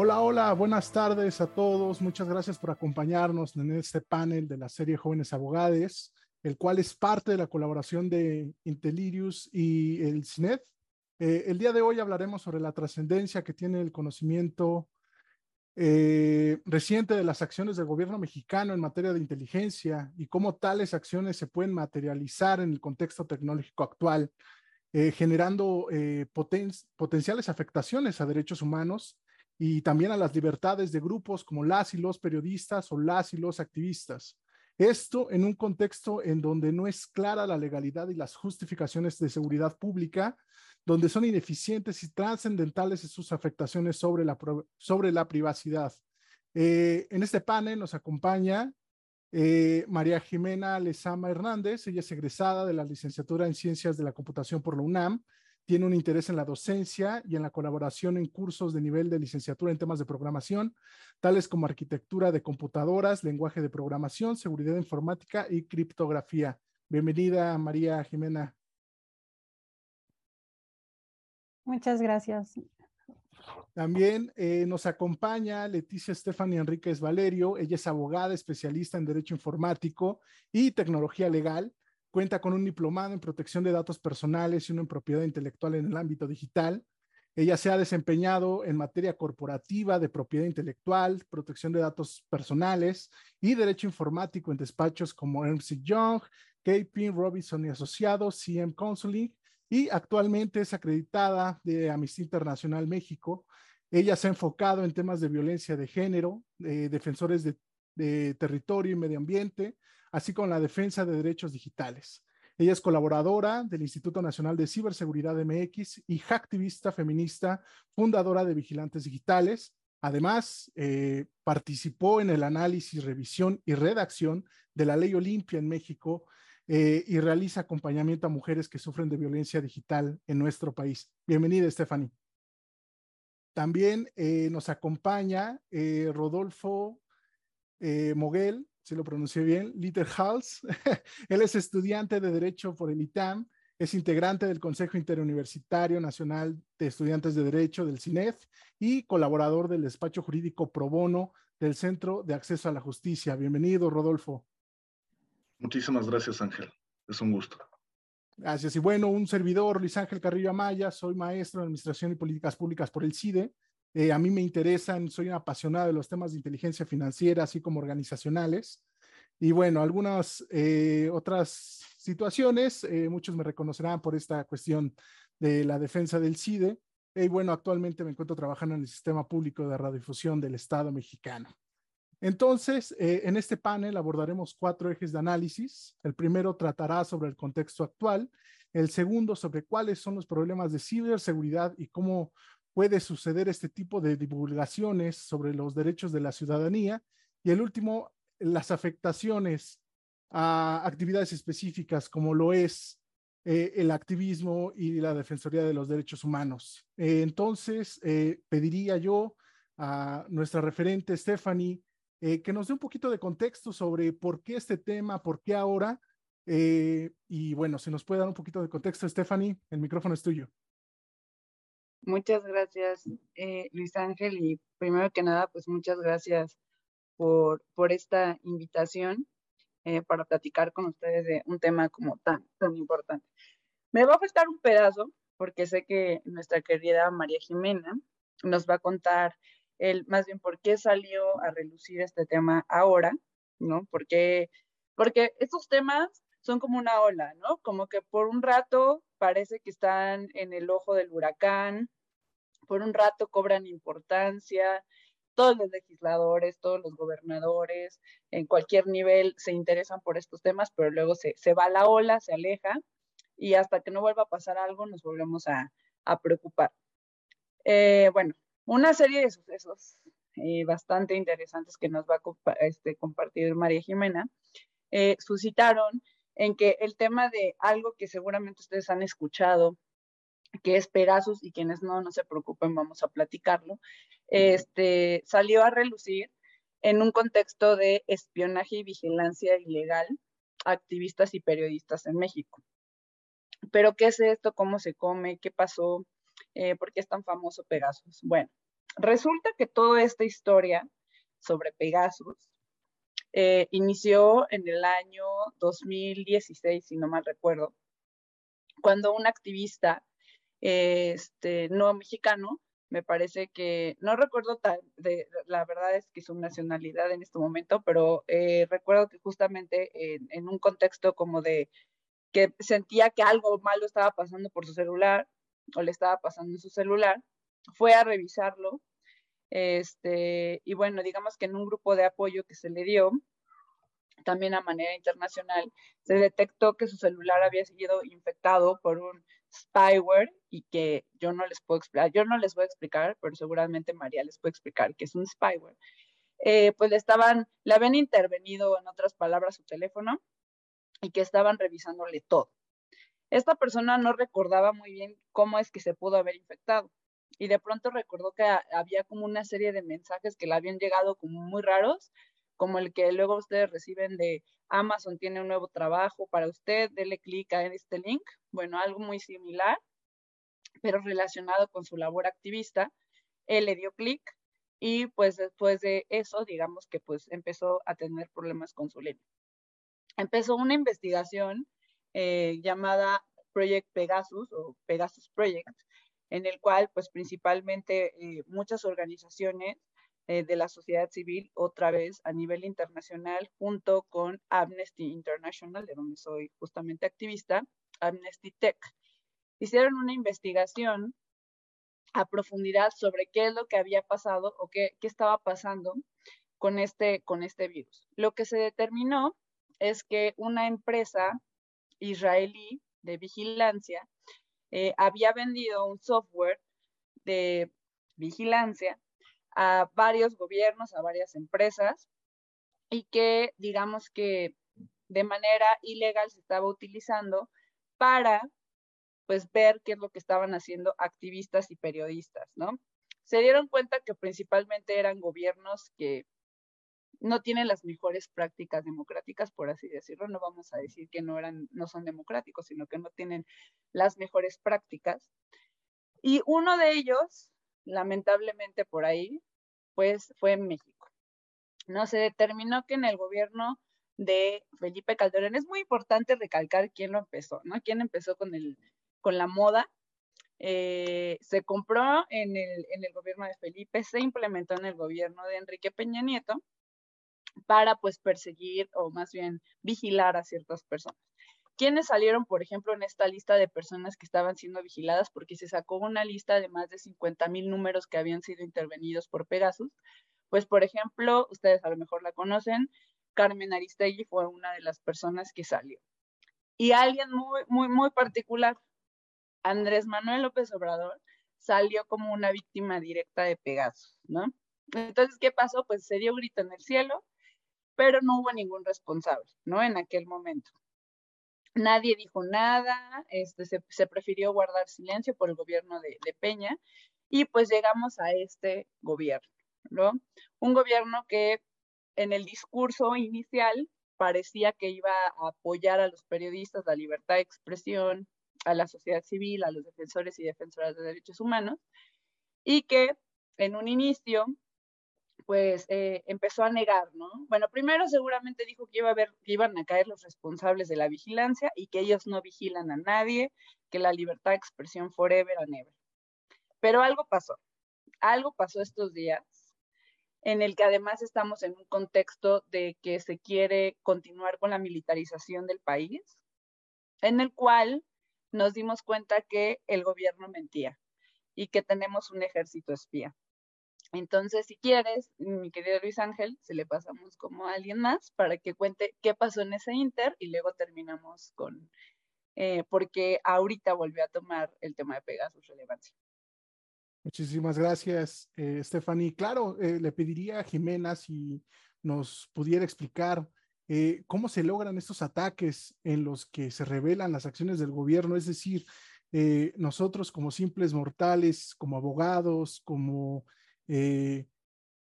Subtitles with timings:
[0.00, 2.00] Hola, hola, buenas tardes a todos.
[2.00, 6.94] Muchas gracias por acompañarnos en este panel de la serie Jóvenes Abogades, el cual es
[6.94, 10.60] parte de la colaboración de Intelirius y el CINED.
[11.18, 14.88] Eh, el día de hoy hablaremos sobre la trascendencia que tiene el conocimiento
[15.74, 20.94] eh, reciente de las acciones del gobierno mexicano en materia de inteligencia y cómo tales
[20.94, 24.30] acciones se pueden materializar en el contexto tecnológico actual,
[24.92, 25.88] eh, generando
[26.96, 29.18] potenciales afectaciones a derechos humanos
[29.58, 33.38] y también a las libertades de grupos como las y los periodistas o las y
[33.38, 34.38] los activistas.
[34.78, 39.28] Esto en un contexto en donde no es clara la legalidad y las justificaciones de
[39.28, 40.36] seguridad pública,
[40.86, 44.38] donde son ineficientes y trascendentales en sus afectaciones sobre la,
[44.76, 45.92] sobre la privacidad.
[46.54, 48.72] Eh, en este panel nos acompaña
[49.32, 54.12] eh, María Jimena Lezama Hernández, ella es egresada de la licenciatura en Ciencias de la
[54.12, 55.22] Computación por la UNAM,
[55.68, 59.18] tiene un interés en la docencia y en la colaboración en cursos de nivel de
[59.18, 60.74] licenciatura en temas de programación,
[61.20, 66.58] tales como arquitectura de computadoras, lenguaje de programación, seguridad informática y criptografía.
[66.88, 68.56] Bienvenida, María Jimena.
[71.66, 72.58] Muchas gracias.
[73.74, 77.58] También eh, nos acompaña Leticia Stephanie Enríquez Valerio.
[77.58, 81.74] Ella es abogada especialista en Derecho Informático y Tecnología Legal.
[82.10, 85.86] Cuenta con un diplomado en protección de datos personales y uno en propiedad intelectual en
[85.86, 86.82] el ámbito digital.
[87.36, 93.54] Ella se ha desempeñado en materia corporativa de propiedad intelectual, protección de datos personales y
[93.54, 96.20] derecho informático en despachos como Ernst Young,
[96.64, 99.32] KP Robinson y Asociados, CM Counseling
[99.70, 103.46] y actualmente es acreditada de Amnistía Internacional México.
[103.90, 107.56] Ella se ha enfocado en temas de violencia de género, de defensores de,
[107.94, 109.76] de, territorio y medio ambiente,
[110.12, 112.22] así como la defensa de derechos digitales.
[112.58, 117.62] Ella es colaboradora del Instituto Nacional de Ciberseguridad MX y activista feminista,
[117.94, 119.76] fundadora de Vigilantes Digitales.
[120.00, 124.44] Además, eh, participó en el análisis, revisión y redacción
[124.74, 126.24] de la Ley Olimpia en México
[126.66, 131.12] eh, y realiza acompañamiento a mujeres que sufren de violencia digital en nuestro país.
[131.28, 132.10] Bienvenida, Stephanie.
[133.54, 135.60] También eh, nos acompaña
[136.12, 137.00] Rodolfo
[137.80, 140.62] Moguel, si lo pronuncié bien, Litterhals.
[141.28, 143.46] Él es estudiante de Derecho por el ITAM,
[143.78, 148.46] es integrante del Consejo Interuniversitario Nacional de Estudiantes de Derecho del CINEF
[148.78, 153.36] y colaborador del despacho jurídico pro bono del Centro de Acceso a la Justicia.
[153.36, 154.46] Bienvenido, Rodolfo.
[155.58, 156.70] Muchísimas gracias, Ángel.
[157.06, 157.58] Es un gusto.
[158.38, 158.74] Gracias.
[158.74, 162.90] Y bueno, un servidor, Luis Ángel Carrillo Amaya, soy maestro en Administración y Políticas Públicas
[162.90, 163.52] por el CIDE.
[163.94, 167.60] Eh, a mí me interesan, soy un apasionado de los temas de inteligencia financiera, así
[167.60, 168.82] como organizacionales.
[169.40, 174.94] Y bueno, algunas eh, otras situaciones, eh, muchos me reconocerán por esta cuestión
[175.38, 176.78] de la defensa del CIDE.
[177.14, 181.48] Y bueno, actualmente me encuentro trabajando en el sistema público de radiodifusión del Estado mexicano.
[182.20, 185.96] Entonces, en este panel abordaremos cuatro ejes de análisis.
[186.02, 188.28] El primero tratará sobre el contexto actual,
[188.72, 192.32] el segundo sobre cuáles son los problemas de ciberseguridad y cómo
[192.78, 197.02] puede suceder este tipo de divulgaciones sobre los derechos de la ciudadanía,
[197.42, 199.80] y el último, las afectaciones
[200.30, 203.00] a actividades específicas como lo es
[203.44, 206.86] eh, el activismo y la Defensoría de los Derechos Humanos.
[206.96, 208.00] Eh, entonces,
[208.48, 209.34] pediría yo
[209.76, 211.82] a nuestra referente Stephanie
[212.20, 215.56] eh, que nos dé un poquito de contexto sobre por qué este tema, por qué
[215.56, 216.00] ahora.
[216.46, 220.22] Eh, y bueno, si nos puede dar un poquito de contexto, Stephanie, el micrófono es
[220.22, 220.48] tuyo.
[222.02, 223.04] Muchas gracias,
[223.34, 224.38] eh, Luis Ángel.
[224.38, 226.56] Y primero que nada, pues muchas gracias
[227.16, 229.26] por, por esta invitación
[230.06, 233.24] para platicar con ustedes de un tema como tan, tan importante.
[233.90, 237.98] Me va a faltar un pedazo porque sé que nuestra querida María Jimena
[238.42, 239.34] nos va a contar
[239.78, 243.12] el, más bien por qué salió a relucir este tema ahora,
[243.58, 243.86] ¿no?
[243.90, 244.50] Porque,
[244.94, 247.58] porque estos temas son como una ola, ¿no?
[247.62, 251.88] Como que por un rato parece que están en el ojo del huracán,
[252.66, 254.84] por un rato cobran importancia,
[255.34, 258.00] todos los legisladores, todos los gobernadores,
[258.30, 262.20] en cualquier nivel se interesan por estos temas, pero luego se, se va la ola,
[262.20, 262.74] se aleja
[263.36, 265.72] y hasta que no vuelva a pasar algo nos volvemos a,
[266.04, 266.72] a preocupar.
[267.64, 268.34] Eh, bueno,
[268.64, 269.98] una serie de sucesos
[270.36, 274.26] eh, bastante interesantes que nos va a este, compartir María Jimena,
[274.90, 276.02] eh, suscitaron
[276.38, 279.76] en que el tema de algo que seguramente ustedes han escuchado,
[280.62, 283.78] que es Pegasus, y quienes no, no se preocupen, vamos a platicarlo,
[284.28, 286.30] este, salió a relucir
[286.80, 290.06] en un contexto de espionaje y vigilancia ilegal
[290.64, 292.62] a activistas y periodistas en México.
[293.70, 294.54] Pero, ¿qué es esto?
[294.54, 295.38] ¿Cómo se come?
[295.38, 296.06] ¿Qué pasó?
[296.54, 298.20] Eh, ¿Por qué es tan famoso Pegasus?
[298.22, 298.48] Bueno,
[298.98, 300.86] Resulta que toda esta historia
[301.38, 302.36] sobre Pegasus
[303.32, 305.24] eh, inició en el año
[305.58, 307.74] 2016, si no mal recuerdo,
[308.82, 310.02] cuando un activista
[310.60, 312.60] este, no mexicano,
[312.90, 317.38] me parece que, no recuerdo tal, de, la verdad es que su nacionalidad en este
[317.38, 321.68] momento, pero eh, recuerdo que justamente en, un contexto como de
[322.32, 325.28] que sentía que algo malo estaba pasando por su celular
[325.76, 327.22] o le estaba pasando en su celular,
[327.74, 328.80] fue a revisarlo.
[329.50, 333.12] Este, y bueno, digamos que en un grupo de apoyo que se le dio,
[334.24, 335.72] también a manera internacional,
[336.02, 341.46] se detectó que su celular había sido infectado por un spyware y que yo no
[341.46, 344.94] les puedo explicar, yo no les voy a explicar, pero seguramente María les puede explicar
[344.94, 345.76] que es un spyware.
[346.40, 350.20] Eh, pues le estaban, le habían intervenido, en otras palabras, su teléfono
[351.00, 352.50] y que estaban revisándole todo.
[353.30, 356.90] Esta persona no recordaba muy bien cómo es que se pudo haber infectado
[357.38, 361.16] y de pronto recordó que había como una serie de mensajes que le habían llegado
[361.16, 362.12] como muy raros,
[362.56, 367.18] como el que luego ustedes reciben de Amazon tiene un nuevo trabajo para usted, dele
[367.18, 368.22] clic a este link.
[368.52, 369.78] Bueno, algo muy similar,
[370.82, 372.90] pero relacionado con su labor activista.
[373.46, 374.22] Él le dio clic
[374.80, 379.22] y pues después de eso, digamos que pues empezó a tener problemas con su línea
[380.18, 381.66] empezó una investigación
[382.12, 385.80] eh, llamada Project Pegasus o Pegasus Project,
[386.30, 389.76] en el cual pues principalmente eh, muchas organizaciones
[390.26, 395.94] eh, de la sociedad civil, otra vez a nivel internacional, junto con Amnesty International, de
[395.94, 397.64] donde soy justamente activista,
[398.00, 398.76] Amnesty Tech,
[399.58, 401.14] hicieron una investigación
[402.12, 405.94] a profundidad sobre qué es lo que había pasado o qué, qué estaba pasando
[406.58, 408.08] con este, con este virus.
[408.16, 409.34] Lo que se determinó
[409.78, 411.40] es que una empresa
[412.00, 414.06] israelí de vigilancia
[414.70, 416.60] eh, había vendido un software
[417.24, 417.70] de
[418.16, 418.98] vigilancia
[419.56, 422.08] a varios gobiernos, a varias empresas,
[422.90, 424.54] y que digamos que
[425.08, 427.48] de manera ilegal se estaba utilizando
[427.98, 428.42] para
[429.26, 432.78] pues ver qué es lo que estaban haciendo activistas y periodistas, ¿no?
[433.24, 436.24] Se dieron cuenta que principalmente eran gobiernos que
[437.20, 440.28] no tienen las mejores prácticas democráticas, por así decirlo.
[440.28, 443.44] No vamos a decir que no eran, no son democráticos, sino que no tienen
[443.92, 445.30] las mejores prácticas.
[446.22, 447.50] Y uno de ellos,
[447.84, 449.40] lamentablemente por ahí,
[449.94, 451.08] pues fue en México.
[451.86, 453.80] No se determinó que en el gobierno
[454.16, 457.80] de Felipe Calderón es muy importante recalcar quién lo empezó, ¿no?
[457.82, 458.76] Quién empezó con el
[459.20, 459.90] con la moda.
[460.60, 465.44] Eh, se compró en el, en el gobierno de Felipe, se implementó en el gobierno
[465.46, 466.62] de Enrique Peña Nieto
[467.66, 471.18] para pues perseguir o más bien vigilar a ciertas personas.
[471.76, 475.30] ¿Quiénes salieron, por ejemplo, en esta lista de personas que estaban siendo vigiladas?
[475.30, 479.28] Porque se sacó una lista de más de 50 mil números que habían sido intervenidos
[479.28, 479.92] por Pegasus.
[480.48, 482.90] Pues, por ejemplo, ustedes a lo mejor la conocen,
[483.34, 486.00] Carmen Aristegui fue una de las personas que salió.
[486.76, 488.76] Y alguien muy, muy, muy particular,
[489.62, 491.20] Andrés Manuel López Obrador,
[491.58, 494.46] salió como una víctima directa de Pegasus, ¿no?
[494.92, 495.84] Entonces, ¿qué pasó?
[495.86, 497.24] Pues se dio grito en el cielo,
[497.98, 499.82] pero no hubo ningún responsable, ¿no?
[499.82, 500.70] En aquel momento.
[501.74, 502.96] Nadie dijo nada,
[503.28, 506.76] este, se, prefirió guardar silencio por el gobierno de, de Peña
[507.28, 509.50] y pues llegamos a este gobierno,
[509.90, 510.12] ¿no?
[510.60, 511.60] Un gobierno que
[512.14, 517.40] en el discurso inicial parecía que iba a apoyar a los periodistas, la libertad de
[517.40, 518.28] expresión,
[518.64, 521.80] a la sociedad civil, a los defensores y defensoras de derechos humanos,
[522.62, 523.10] y que
[523.56, 524.46] en un inicio
[525.48, 527.30] pues eh, empezó a negar, ¿no?
[527.48, 529.00] Bueno, primero seguramente dijo que,
[529.44, 532.98] que iban a caer los responsables de la vigilancia y que ellos no vigilan a
[532.98, 533.50] nadie,
[533.88, 535.94] que la libertad de expresión forever and ever.
[536.80, 537.58] Pero algo pasó,
[538.20, 539.42] algo pasó estos días
[540.42, 544.78] en el que además estamos en un contexto de que se quiere continuar con la
[544.78, 546.38] militarización del país,
[547.22, 548.04] en el cual
[548.52, 550.98] nos dimos cuenta que el gobierno mentía
[551.54, 553.34] y que tenemos un ejército espía.
[554.12, 558.56] Entonces, si quieres, mi querido Luis Ángel, se le pasamos como a alguien más para
[558.56, 561.90] que cuente qué pasó en ese Inter y luego terminamos con,
[562.56, 566.14] eh, porque ahorita volvió a tomar el tema de Pegasus relevancia.
[567.22, 569.34] Muchísimas gracias, eh, Stephanie.
[569.34, 571.62] Claro, eh, le pediría a Jimena si
[572.02, 573.48] nos pudiera explicar
[574.26, 578.44] cómo se logran estos ataques en los que se revelan las acciones del gobierno, es
[578.44, 578.84] decir,
[579.78, 583.46] nosotros como simples mortales, como abogados, como
[583.88, 584.46] eh,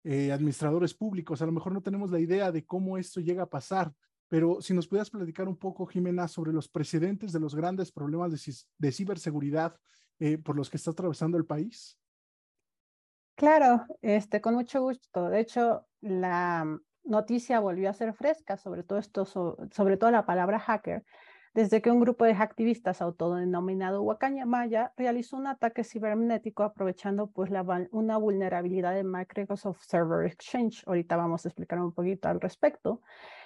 [0.05, 1.43] eh, administradores públicos.
[1.43, 3.93] A lo mejor no tenemos la idea de cómo esto llega a pasar,
[4.29, 8.33] pero si nos pudieras platicar un poco, Jimena, sobre los precedentes de los grandes problemas
[8.79, 9.77] de, ciberseguridad
[10.19, 11.99] eh, por los que está atravesando el país.
[13.35, 15.29] Claro, este, con mucho gusto.
[15.29, 20.59] De hecho, la noticia volvió a ser fresca, sobre todo esto, sobre todo la palabra
[20.59, 21.05] hacker,
[21.57, 24.05] desde que un grupo de activistas autodenominado
[24.45, 27.51] Maya realizó un ataque cibernético aprovechando pues
[27.93, 30.85] una vulnerabilidad de Microsoft Server Exchange.
[30.87, 33.01] Ahorita vamos a explicar un poquito al respecto.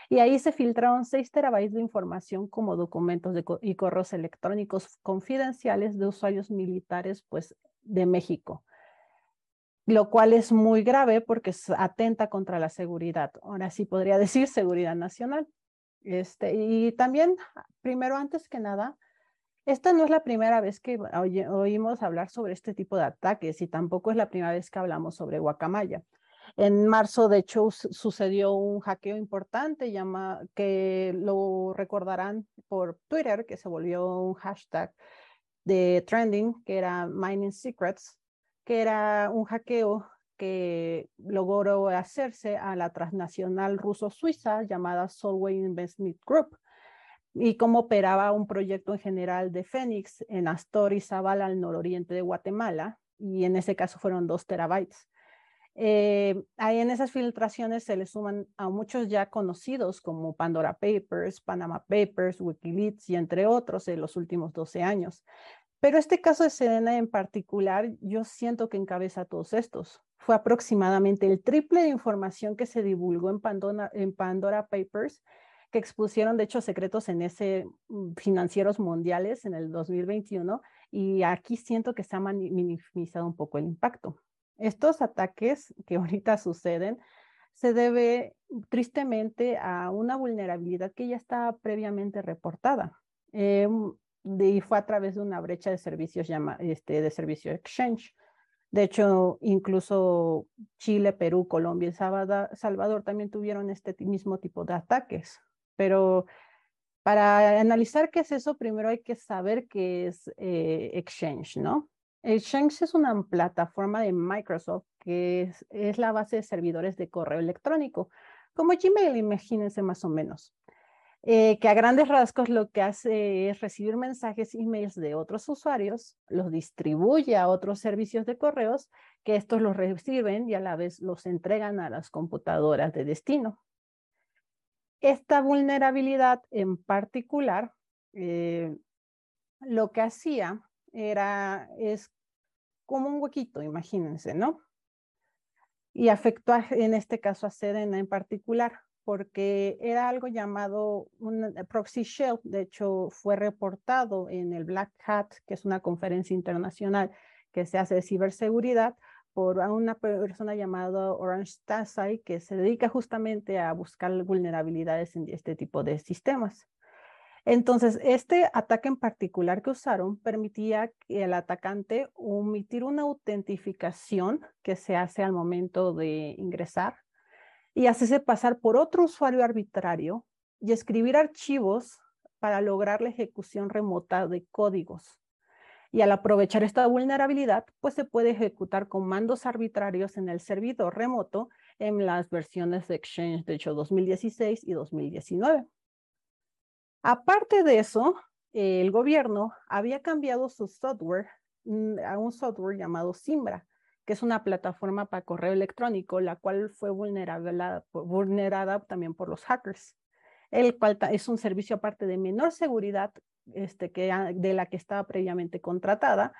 [0.08, 6.08] Y ahí se filtraron 6 terabytes de información como documentos y correos electrónicos confidenciales de
[6.08, 8.64] usuarios militares pues de México
[9.86, 13.32] lo cual es muy grave porque atenta contra la seguridad.
[13.42, 15.48] Ahora sí podría decir seguridad nacional.
[16.02, 17.36] Este, y también,
[17.82, 18.96] primero, antes que nada,
[19.66, 20.98] esta no es la primera vez que
[21.48, 25.14] oímos hablar sobre este tipo de ataques y tampoco es la primera vez que hablamos
[25.14, 26.02] sobre Guacamaya.
[26.56, 33.56] En marzo, de hecho, sucedió un hackeo importante llama, que lo recordarán por Twitter, que
[33.56, 34.92] se volvió un hashtag
[35.64, 38.18] de trending, que era Mining Secrets,
[38.64, 40.10] que era un hackeo
[40.40, 46.56] que logró hacerse a la transnacional ruso-suiza llamada Solway Investment Group
[47.34, 52.14] y cómo operaba un proyecto en general de Fénix en Astor y Zavala al nororiente
[52.14, 55.10] de Guatemala y en ese caso fueron dos terabytes.
[55.74, 61.42] Eh, ahí en esas filtraciones se le suman a muchos ya conocidos como Pandora Papers,
[61.42, 65.22] Panama Papers, Wikileaks y entre otros en los últimos 12 años.
[65.80, 70.02] Pero este caso de Sedena en particular, yo siento que encabeza todos estos.
[70.18, 73.40] Fue aproximadamente el triple de información que se divulgó en
[74.14, 75.22] Pandora, Papers,
[75.70, 80.60] que expusieron, de hecho, secretos en ese mm, financieros mundiales en el 2021,
[80.90, 84.16] y aquí siento que se ha minimizado un poco el impacto.
[84.58, 86.98] Estos ataques que ahorita suceden
[87.54, 88.36] se debe
[88.68, 93.00] tristemente a una vulnerabilidad que ya estaba previamente reportada.
[93.32, 93.68] Eh,
[94.24, 98.14] y fue a través de una brecha de servicios llama, este, de servicio exchange.
[98.70, 100.46] De hecho, incluso
[100.78, 105.40] Chile, Perú, Colombia y Salvador también tuvieron este mismo tipo de ataques.
[105.76, 106.26] Pero
[107.02, 111.88] para analizar qué es eso, primero hay que saber qué es eh, Exchange, ¿no?
[112.22, 117.38] Exchange es una plataforma de Microsoft que es, es, la base de servidores de correo
[117.38, 118.10] electrónico,
[118.54, 120.52] como Gmail, imagínense más o menos.
[121.22, 126.16] Eh, que a grandes rasgos lo que hace es recibir mensajes, emails de otros usuarios,
[126.28, 128.90] los distribuye a otros servicios de correos,
[129.22, 133.62] que estos los reciben y a la vez los entregan a las computadoras de destino.
[135.02, 137.74] Esta vulnerabilidad en particular,
[138.14, 138.74] eh,
[139.60, 140.62] lo que hacía
[140.92, 142.10] era, es
[142.86, 144.60] como un huequito, imagínense, ¿no?
[145.92, 151.64] Y afectó en este caso a Sedena en particular porque era algo llamado un eh,
[151.64, 152.38] proxy shell.
[152.42, 157.10] De hecho, fue reportado en el Black Hat, que es una conferencia internacional
[157.52, 158.94] que se hace de ciberseguridad,
[159.32, 165.54] por una persona llamada Orange Tasai, que se dedica justamente a buscar vulnerabilidades en este
[165.54, 166.66] tipo de sistemas.
[167.44, 174.76] Entonces, este ataque en particular que usaron permitía que el atacante omitir una autentificación que
[174.76, 176.96] se hace al momento de ingresar
[177.74, 180.24] y hacerse pasar por otro usuario arbitrario
[180.60, 181.98] y escribir archivos
[182.38, 185.20] para lograr la ejecución remota de códigos.
[185.92, 191.48] Y al aprovechar esta vulnerabilidad, pues se puede ejecutar comandos arbitrarios en el servidor remoto
[191.78, 195.66] en las versiones de Exchange, de hecho 2016 y 2019.
[197.02, 198.14] Aparte de eso,
[198.52, 201.28] el gobierno había cambiado su software
[201.64, 203.66] mm, a un software llamado Simbra,
[204.10, 209.96] que es una plataforma para correo electrónico, la cual fue vulnerada también por los hackers,
[210.50, 213.12] el cual es un servicio aparte de menor seguridad
[213.54, 216.32] este, que, de la que estaba previamente contratada.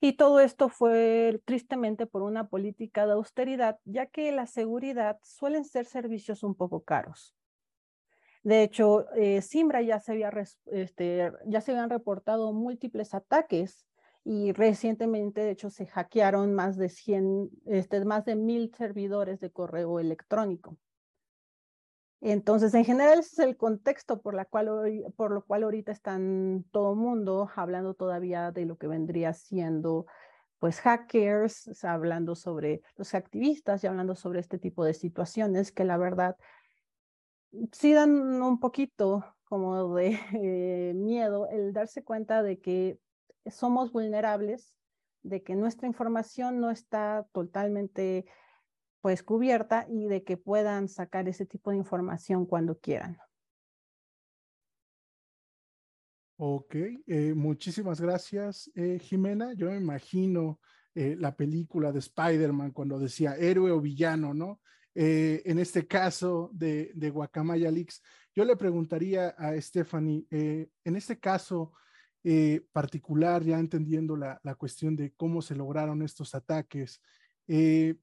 [0.00, 5.66] Y todo esto fue tristemente por una política de austeridad, ya que la seguridad suelen
[5.66, 7.36] ser servicios un poco caros.
[8.42, 10.32] De hecho, eh, Simbra ya se, había,
[10.72, 13.86] este, ya se habían reportado múltiples ataques
[14.24, 19.50] y recientemente, de hecho, se hackearon más de 100, este, más de mil servidores de
[19.50, 20.76] correo electrónico.
[22.20, 24.68] Entonces, en general, ese es el contexto por, la cual,
[25.16, 30.06] por lo cual ahorita están todo mundo hablando todavía de lo que vendría siendo
[30.58, 35.96] pues hackers, hablando sobre los activistas y hablando sobre este tipo de situaciones que la
[35.96, 36.36] verdad
[37.72, 38.10] sí dan
[38.42, 40.18] un poquito como de
[40.96, 42.98] miedo el darse cuenta de que
[43.50, 44.74] somos vulnerables,
[45.22, 48.26] de que nuestra información no está totalmente
[49.00, 53.18] pues cubierta y de que puedan sacar ese tipo de información cuando quieran.
[56.40, 56.76] Ok,
[57.06, 59.54] eh, muchísimas gracias, eh, Jimena.
[59.54, 60.60] Yo me imagino
[60.94, 64.60] eh, la película de Spider-Man cuando decía héroe o villano, ¿no?
[65.00, 68.02] En este caso de, de Guacamaya Leaks,
[68.34, 71.72] yo le preguntaría a Stephanie, en este caso
[72.72, 77.00] particular, ya entendiendo la, la, cuestión de cómo se lograron estos ataques
[77.46, 77.94] y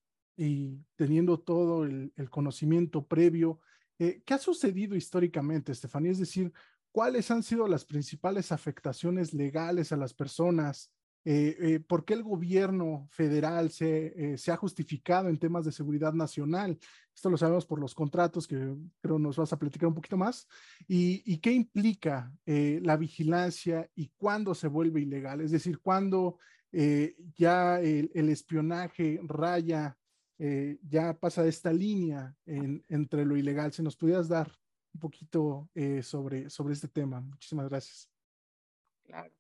[0.96, 3.60] teniendo todo el, el conocimiento previo,
[3.98, 6.12] ¿qué ha sucedido históricamente, Stephanie?
[6.12, 6.52] Es decir,
[6.92, 10.92] ¿cuáles han sido las principales afectaciones legales a las personas?
[11.26, 15.72] Eh, eh, ¿Por qué el gobierno federal se, eh, se, ha justificado en temas de
[15.72, 16.78] seguridad nacional?
[17.14, 20.48] Esto lo sabemos por los contratos que creo nos vas a platicar un poquito más.
[20.88, 25.42] ¿Y, y qué implica la vigilancia y cuándo se vuelve ilegal?
[25.42, 26.38] Es decir, cuándo
[27.36, 29.98] ya el, el, espionaje raya,
[30.84, 33.72] ya pasa esta línea en, entre lo ilegal.
[33.72, 34.52] Si nos pudieras dar
[34.96, 37.20] un poquito eh, sobre, sobre este tema.
[37.20, 38.10] Muchísimas gracias.
[39.04, 39.35] Claro.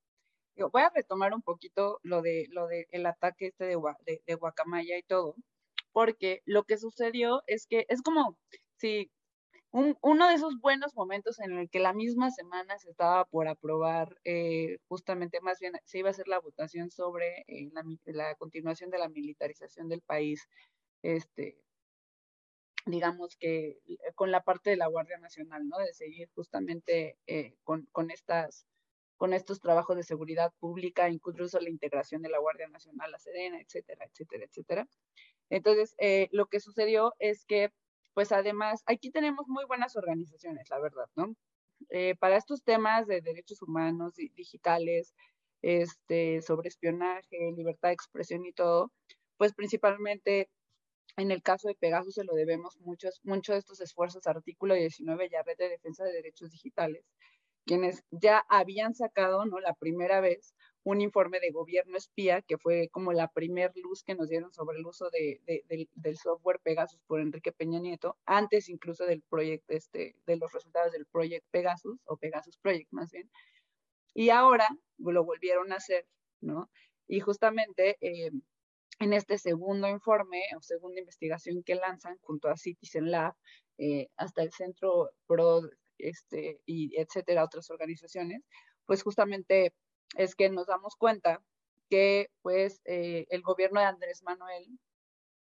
[0.58, 4.36] Voy a retomar un poquito lo de lo de el ataque este de, de, de,
[4.36, 5.36] Guacamaya y todo,
[5.92, 8.38] porque lo que sucedió es que es como
[8.78, 9.12] si
[9.76, 13.50] un, uno de esos buenos momentos en el que la misma semana se estaba por
[13.50, 17.70] aprobar, eh, justamente más bien se iba a hacer la votación sobre eh,
[18.06, 20.48] la, continuación de la militarización del país,
[21.02, 21.58] este,
[22.86, 25.78] digamos que eh, con la parte de la Guardia Nacional, ¿no?
[25.80, 27.18] De seguir justamente
[27.66, 28.66] con, con, estas,
[29.18, 33.60] con estos trabajos de seguridad pública, incluso la integración de la Guardia Nacional, la Sedena,
[33.60, 34.88] etcétera, etcétera, etcétera.
[35.50, 37.72] Entonces, eh, lo que sucedió es que,
[38.14, 41.36] pues además, aquí tenemos muy buenas organizaciones, la verdad, ¿no?
[42.20, 45.14] para estos temas de derechos humanos digitales,
[45.66, 48.92] este, sobre espionaje, libertad de expresión y todo,
[49.38, 50.48] pues principalmente
[51.18, 55.28] en el caso de Pegasus se lo debemos muchos, muchos de estos esfuerzos, artículo 19
[55.30, 57.04] ya Red de Defensa de Derechos Digitales,
[57.66, 59.60] quienes ya habían sacado, ¿no?
[59.60, 64.14] La primera vez un informe de gobierno espía, que fue como la primer luz que
[64.14, 68.70] nos dieron sobre el uso de, de, del software Pegasus por Enrique Peña Nieto, antes
[68.70, 73.30] incluso del proyecto, este, de los resultados del proyecto Pegasus, o Pegasus Project más bien.
[74.14, 74.68] Y ahora
[75.00, 76.08] lo volvieron a hacer,
[76.42, 76.70] ¿no?
[77.08, 78.32] Y justamente eh,
[79.00, 83.34] en este segundo informe o segunda investigación que lanzan junto a Citizen Lab,
[83.80, 85.62] eh, hasta el Centro PRO,
[85.98, 88.44] este, y etcétera, otras organizaciones,
[88.86, 89.74] pues justamente
[90.18, 91.42] es que nos damos cuenta
[91.90, 94.80] que pues eh, el gobierno de Andrés Manuel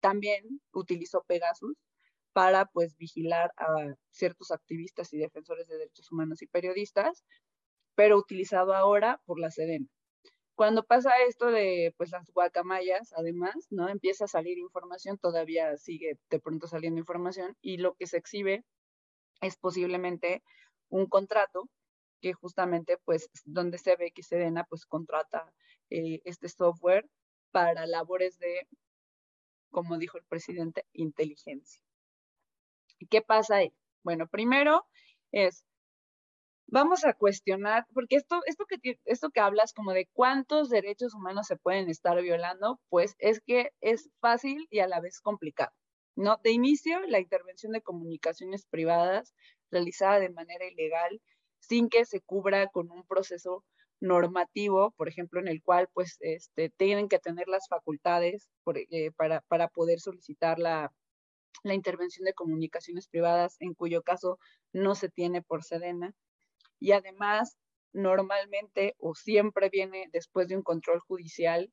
[0.01, 1.77] también utilizó Pegasus
[2.33, 7.25] para pues vigilar a ciertos activistas y defensores de derechos humanos y periodistas,
[7.95, 9.87] pero utilizado ahora por la Sedena.
[10.55, 13.89] Cuando pasa esto de pues las guacamayas, además, ¿no?
[13.89, 18.65] Empieza a salir información, todavía sigue de pronto saliendo información y lo que se exhibe
[19.41, 20.43] es posiblemente
[20.89, 21.69] un contrato
[22.21, 25.53] que justamente pues donde se ve que Sedena pues contrata
[25.91, 27.09] eh, este software
[27.53, 28.67] para labores de,
[29.71, 31.81] como dijo el presidente, inteligencia.
[32.99, 33.73] ¿Y qué pasa ahí?
[34.03, 34.87] Bueno, primero
[35.33, 35.65] es
[36.69, 41.47] vamos a cuestionar, porque esto, esto, que, esto que hablas como de cuántos derechos humanos
[41.47, 45.73] se pueden estar violando, pues es que es fácil y a la vez complicado.
[46.19, 46.39] ¿No?
[46.43, 49.35] De inicio, la intervención de comunicaciones privadas
[49.71, 51.21] realizada de manera ilegal,
[51.61, 53.65] sin que se cubra con un proceso
[54.01, 58.49] normativo, por ejemplo, en el cual pues este, tienen que tener las facultades
[58.91, 60.93] eh, para, para poder solicitar la,
[61.63, 64.41] la intervención de comunicaciones privadas, en cuyo caso
[64.73, 66.15] no se tiene por Sedena
[66.81, 67.57] y además
[67.93, 71.73] normalmente o siempre viene después de un control judicial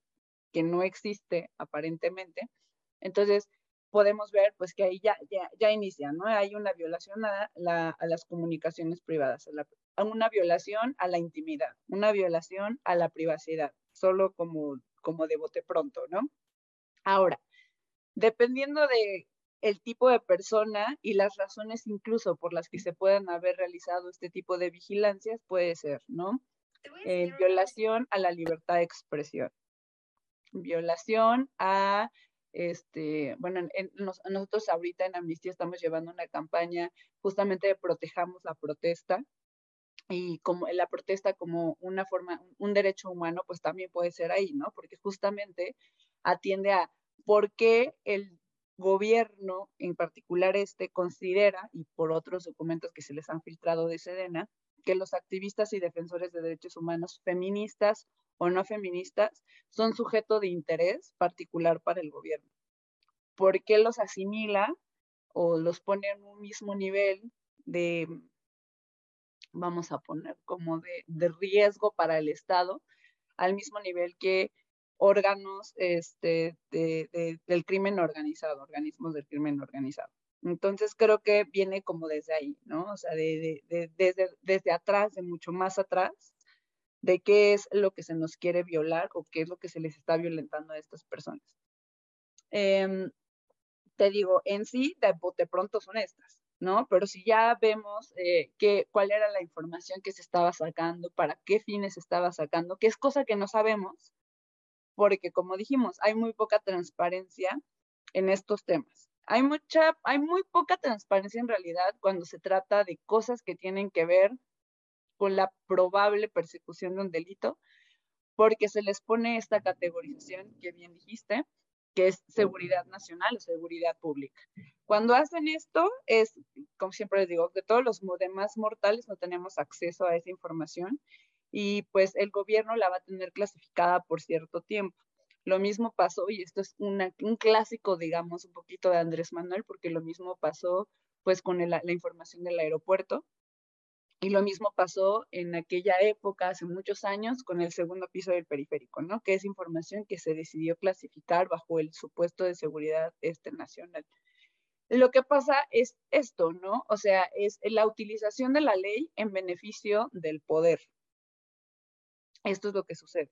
[0.54, 2.44] que no existe aparentemente.
[3.02, 3.50] Entonces,
[3.90, 6.26] podemos ver pues que ahí ya, ya, ya inicia, ¿no?
[6.26, 9.48] Hay una violación a, la, a las comunicaciones privadas,
[9.96, 15.38] a, una violación a la intimidad, una violación a la privacidad, solo como, como de
[15.38, 16.22] bote pronto, ¿no?
[17.04, 17.40] Ahora,
[18.16, 19.28] dependiendo de
[19.62, 24.10] el tipo de persona y las razones incluso por las que se puedan haber realizado
[24.10, 26.40] este tipo de vigilancias puede ser, ¿no?
[27.06, 29.50] Eh, violación a la libertad de expresión,
[30.52, 32.12] violación a,
[32.56, 33.68] este, bueno,
[34.30, 36.90] nosotros ahorita en Amnistía estamos llevando una campaña
[37.20, 39.22] justamente de protejamos la protesta
[40.08, 44.54] y como la protesta como una forma, un derecho humano, pues también puede ser ahí,
[44.54, 44.72] ¿no?
[44.74, 45.76] Porque justamente
[46.24, 46.90] atiende a
[47.26, 48.40] por qué el
[48.78, 54.00] gobierno, en particular este, considera, y por otros documentos que se les han filtrado de
[54.00, 54.50] Sedena,
[54.86, 60.48] que los activistas y defensores de derechos humanos, feministas o no feministas, son sujeto de
[60.48, 62.50] interés particular para el gobierno.
[63.36, 64.74] ¿Por qué los asimila
[65.34, 67.32] o los pone en un mismo nivel
[67.66, 68.08] de,
[69.52, 72.82] vamos a poner, como de, riesgo para el Estado,
[73.36, 74.52] al mismo nivel que
[74.98, 80.12] órganos este, del crimen organizado, organismos del crimen organizado.
[80.46, 82.84] Entonces creo que viene como desde ahí, ¿no?
[82.94, 83.64] O sea, de,
[83.98, 86.12] desde, desde atrás, de mucho más atrás,
[87.02, 89.80] de qué es lo que se nos quiere violar o qué es lo que se
[89.80, 91.42] les está violentando a estas personas.
[92.52, 93.10] Em,
[93.96, 96.86] te digo, en sí, de, pronto son estas, ¿no?
[96.92, 98.52] Pero si ya vemos eh,
[98.92, 102.88] cuál era la información que se estaba sacando, para qué fines se estaba sacando, que
[102.88, 104.14] es cosa que no sabemos,
[104.94, 107.60] porque como dijimos, hay muy poca transparencia
[108.14, 109.10] en estos temas.
[109.28, 113.90] Hay mucha, hay muy poca transparencia en realidad cuando se trata de cosas que tienen
[113.90, 114.32] que ver
[115.18, 117.58] con la probable persecución de un delito,
[118.36, 121.46] porque se les pone esta categorización que bien dijiste,
[121.96, 124.42] que es seguridad nacional o seguridad pública.
[124.86, 126.34] Cuando hacen esto, es,
[126.78, 131.00] como siempre les digo, que todos los demás mortales no tenemos acceso a esa información
[131.52, 134.98] y pues el gobierno la va a tener clasificada por cierto tiempo.
[135.46, 139.90] Lo mismo pasó, y esto es un clásico, digamos, un poquito de Andrés Manuel, porque
[139.90, 140.88] lo mismo pasó
[141.24, 143.26] pues con la información del aeropuerto,
[144.22, 148.46] y lo mismo pasó en aquella época, hace muchos años, con el segundo piso del
[148.46, 149.22] periférico, ¿no?
[149.22, 154.06] Que es información que se decidió clasificar bajo el supuesto de seguridad este, nacional.
[154.90, 156.84] Lo que pasa es esto, ¿no?
[156.90, 160.80] O sea, es la utilización de la ley en beneficio del poder,
[162.46, 163.32] esto es lo que sucede.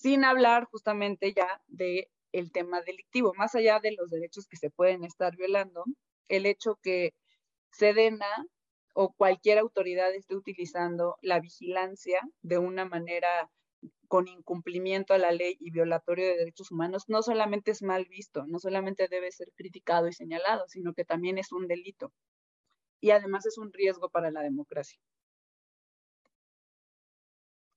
[0.00, 4.70] Sin hablar justamente ya de el tema delictivo, más allá de los derechos que se
[4.70, 5.84] pueden estar violando,
[6.28, 7.12] el hecho que
[7.70, 8.46] Sedena
[8.94, 13.50] o cualquier autoridad esté utilizando la vigilancia de una manera
[14.08, 18.46] con incumplimiento a la ley y violatorio de derechos humanos, no solamente es mal visto,
[18.46, 22.10] no solamente debe ser criticado y señalado, sino que también es un delito.
[23.00, 24.98] Y además es un riesgo para la democracia.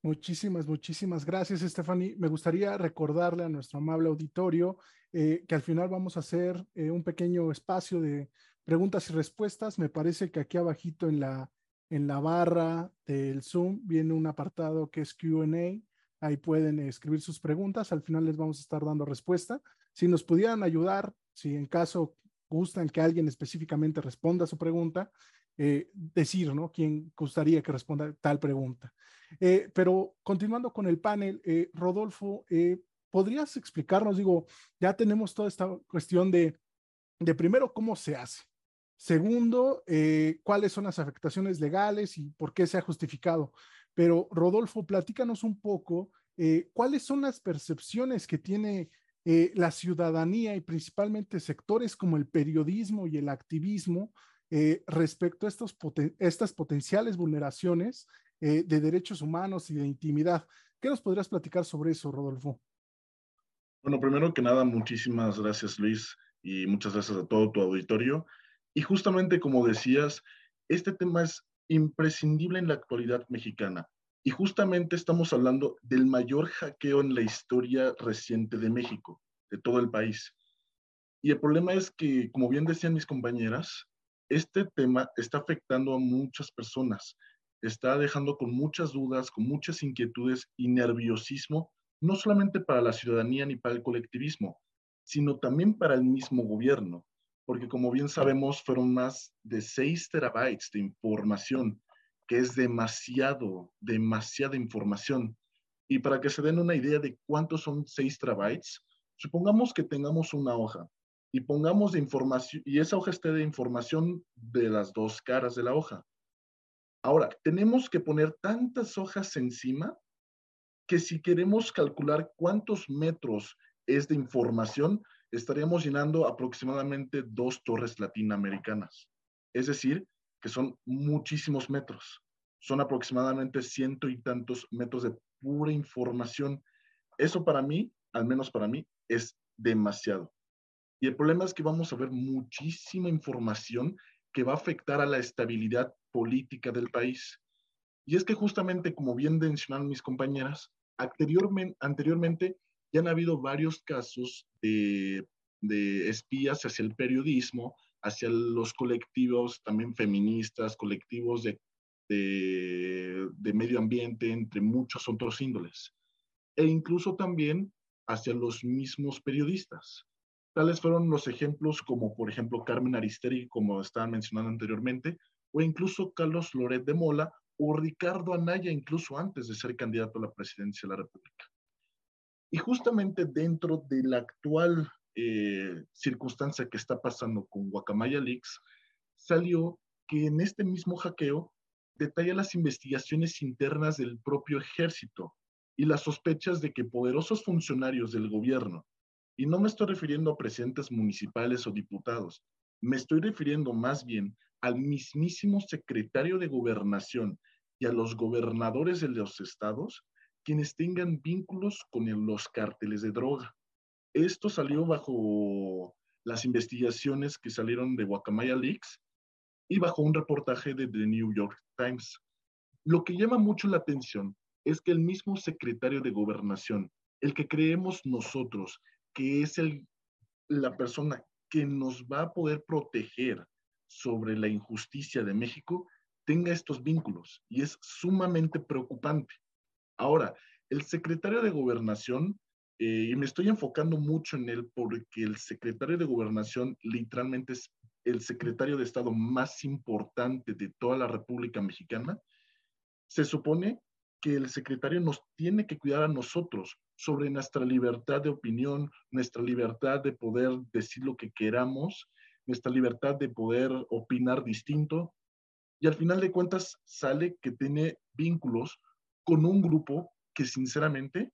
[0.04, 2.18] Muchísimas, muchísimas gracias, Stephanie.
[2.18, 4.78] Me gustaría recordarle a nuestro amable auditorio
[5.14, 8.30] eh, que al final vamos a hacer eh, un pequeño espacio de
[8.66, 9.80] preguntas y respuestas.
[9.80, 11.50] Me parece que aquí abajito en la,
[11.90, 15.80] en la barra del Zoom viene un apartado que es Q&A.
[16.20, 17.94] Ahí pueden escribir sus preguntas.
[17.94, 19.62] Al final les vamos a estar dando respuesta.
[19.94, 22.18] Si nos pudieran ayudar, si en caso
[22.50, 25.10] gustan que alguien específicamente responda su pregunta,
[25.56, 26.72] eh, decir, ¿no?
[26.72, 28.92] ¿Quién gustaría que responda tal pregunta?
[29.40, 32.46] Eh, pero continuando con el panel, eh, Rodolfo,
[33.12, 34.48] ¿podrías explicarnos, digo,
[34.80, 36.58] ya tenemos toda esta cuestión de,
[37.20, 38.42] de primero, cómo se hace?
[38.96, 39.84] Segundo,
[40.44, 43.52] cuáles son las afectaciones legales y por qué se ha justificado.
[43.94, 46.10] Pero Rodolfo, platícanos un poco
[46.72, 48.90] cuáles son las percepciones que tiene
[49.26, 54.14] la ciudadanía y principalmente sectores como el periodismo y el activismo
[54.56, 55.76] eh, respecto a estos
[56.20, 58.08] estas potenciales vulneraciones
[58.40, 60.48] eh, de derechos humanos y de intimidad.
[60.80, 62.62] ¿Qué nos podrías platicar sobre eso, Rodolfo?
[63.82, 68.28] Bueno, primero que nada, muchísimas gracias, Luis, y muchas gracias a todo tu auditorio.
[68.76, 70.22] Y justamente como decías,
[70.70, 73.90] este tema es imprescindible en la actualidad mexicana.
[74.24, 79.80] Y justamente estamos hablando del mayor hackeo en la historia reciente de México, de todo
[79.80, 80.32] el país.
[81.24, 83.88] Y el problema es que, como bien decían mis compañeras,
[84.36, 87.18] este tema está afectando a muchas personas,
[87.62, 93.46] está dejando con muchas dudas, con muchas inquietudes y nerviosismo, no solamente para la ciudadanía
[93.46, 94.60] ni para el colectivismo,
[95.04, 97.06] sino también para el mismo gobierno,
[97.46, 101.82] porque como bien sabemos fueron más de 6 terabytes de información,
[102.28, 105.38] que es demasiado, demasiada información.
[105.90, 108.84] Y para que se den una idea de cuántos son 6 terabytes,
[109.18, 110.90] supongamos que tengamos una hoja
[111.34, 115.74] y pongamos información, y esa hoja esté de información de las dos caras de la
[115.74, 116.06] hoja.
[117.04, 119.98] Ahora, tenemos que poner tantas hojas encima
[120.88, 129.10] que si queremos calcular cuántos metros es de información, estaríamos llenando aproximadamente dos torres latinoamericanas.
[129.56, 130.08] Es decir,
[130.40, 132.22] que son muchísimos metros.
[132.60, 136.64] Son aproximadamente ciento y tantos metros de pura información.
[137.18, 140.32] Eso para mí, al menos para mí, es demasiado.
[141.04, 143.98] Y el problema es que vamos a ver muchísima información
[144.32, 147.42] que va a afectar a la estabilidad política del país.
[148.08, 152.56] Y es que justamente, como bien mencionaron mis compañeras, anteriormente,
[152.94, 155.28] ya han habido varios casos de,
[155.60, 161.60] de espías hacia el periodismo, hacia los colectivos también feministas, colectivos de,
[162.08, 165.94] de, de, medio ambiente, entre muchos otros índoles,
[166.56, 167.74] e incluso también
[168.08, 170.06] hacia los mismos periodistas.
[170.54, 175.18] Tales fueron los ejemplos como, por ejemplo, Carmen Aristegui, como estaban mencionando anteriormente,
[175.52, 180.24] o incluso Carlos Loret de Mola o Ricardo Anaya, incluso antes de ser candidato a
[180.24, 181.46] la presidencia de la República.
[182.52, 188.60] Y justamente dentro de la actual eh, circunstancia que está pasando con Guacamaya Leaks,
[189.16, 191.52] salió que en este mismo hackeo
[191.96, 195.34] detalla las investigaciones internas del propio ejército
[195.76, 198.86] y las sospechas de que poderosos funcionarios del gobierno,
[199.38, 202.44] y no me estoy refiriendo a presidentes municipales o diputados,
[202.82, 207.40] me estoy refiriendo más bien al mismísimo secretario de gobernación
[207.80, 210.04] y a los gobernadores de los estados,
[210.44, 213.56] quienes tengan vínculos con los cárteles de droga.
[214.14, 219.00] Esto salió bajo las investigaciones que salieron de Guacamaya Leaks
[219.70, 222.20] y bajo un reportaje de The New York Times.
[222.86, 226.92] Lo que llama mucho la atención es que el mismo secretario de gobernación,
[227.22, 228.80] el que creemos nosotros
[229.14, 229.88] que es el,
[230.50, 233.46] la persona que nos va a poder proteger
[233.88, 235.88] sobre la injusticia de México,
[236.26, 239.36] tenga estos vínculos y es sumamente preocupante.
[239.98, 240.34] Ahora,
[240.70, 242.40] el secretario de gobernación,
[242.80, 247.72] eh, y me estoy enfocando mucho en él porque el secretario de gobernación literalmente es
[248.04, 252.18] el secretario de Estado más importante de toda la República Mexicana,
[253.08, 253.80] se supone
[254.20, 259.42] que el secretario nos tiene que cuidar a nosotros sobre nuestra libertad de opinión, nuestra
[259.42, 262.10] libertad de poder decir lo que queramos,
[262.46, 265.14] nuestra libertad de poder opinar distinto.
[265.80, 268.80] Y al final de cuentas sale que tiene vínculos
[269.24, 271.32] con un grupo que sinceramente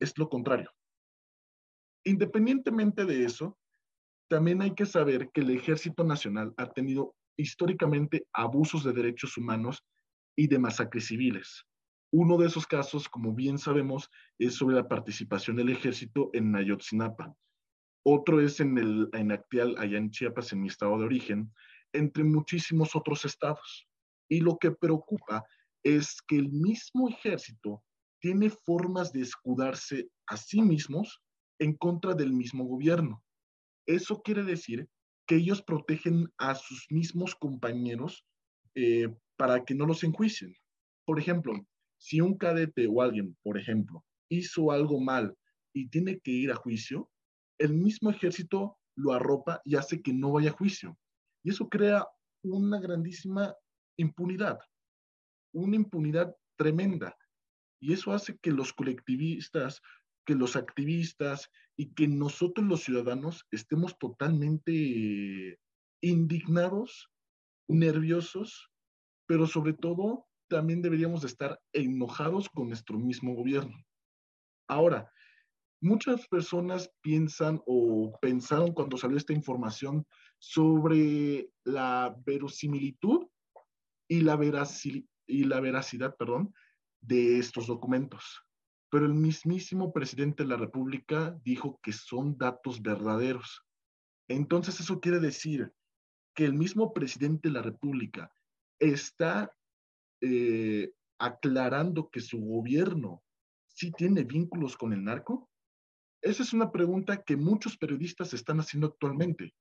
[0.00, 0.70] es lo contrario.
[2.04, 3.58] Independientemente de eso,
[4.28, 9.84] también hay que saber que el Ejército Nacional ha tenido históricamente abusos de derechos humanos
[10.36, 11.66] y de masacres civiles.
[12.12, 17.36] Uno de esos casos, como bien sabemos, es sobre la participación del ejército en Ayotzinapa.
[18.04, 21.52] Otro es en el en Actial, allá en Chiapas, en mi estado de origen,
[21.92, 23.86] entre muchísimos otros estados.
[24.28, 25.44] Y lo que preocupa
[25.84, 27.82] es que el mismo ejército
[28.20, 31.22] tiene formas de escudarse a sí mismos
[31.58, 33.22] en contra del mismo gobierno.
[33.86, 34.88] Eso quiere decir
[35.26, 38.26] que ellos protegen a sus mismos compañeros
[38.74, 40.54] eh, para que no los enjuicien.
[41.04, 41.54] Por ejemplo,
[42.00, 45.36] si un cadete o alguien, por ejemplo, hizo algo mal
[45.74, 47.10] y tiene que ir a juicio,
[47.58, 50.98] el mismo ejército lo arropa y hace que no vaya a juicio.
[51.44, 52.06] Y eso crea
[52.42, 53.54] una grandísima
[53.98, 54.58] impunidad,
[55.52, 57.16] una impunidad tremenda.
[57.82, 59.80] Y eso hace que los colectivistas
[60.30, 65.58] que los activistas y que nosotros los ciudadanos estemos totalmente
[66.00, 67.10] indignados,
[67.68, 68.70] nerviosos,
[69.26, 73.82] pero sobre todo también deberíamos de estar enojados con nuestro mismo gobierno.
[74.68, 75.10] Ahora,
[75.80, 80.06] muchas personas piensan o pensaron cuando salió esta información
[80.38, 83.26] sobre la verosimilitud
[84.08, 84.38] y la,
[85.26, 86.52] y la veracidad perdón,
[87.00, 88.42] de estos documentos
[88.90, 93.64] pero el mismísimo presidente de la República dijo que son datos verdaderos.
[94.28, 95.72] Entonces eso quiere decir
[96.34, 98.32] que el mismo presidente de la República
[98.80, 99.52] está
[100.20, 103.22] eh, aclarando que su gobierno
[103.68, 105.48] sí tiene vínculos con el narco.
[106.22, 109.54] Esa es una pregunta que muchos periodistas están haciendo actualmente.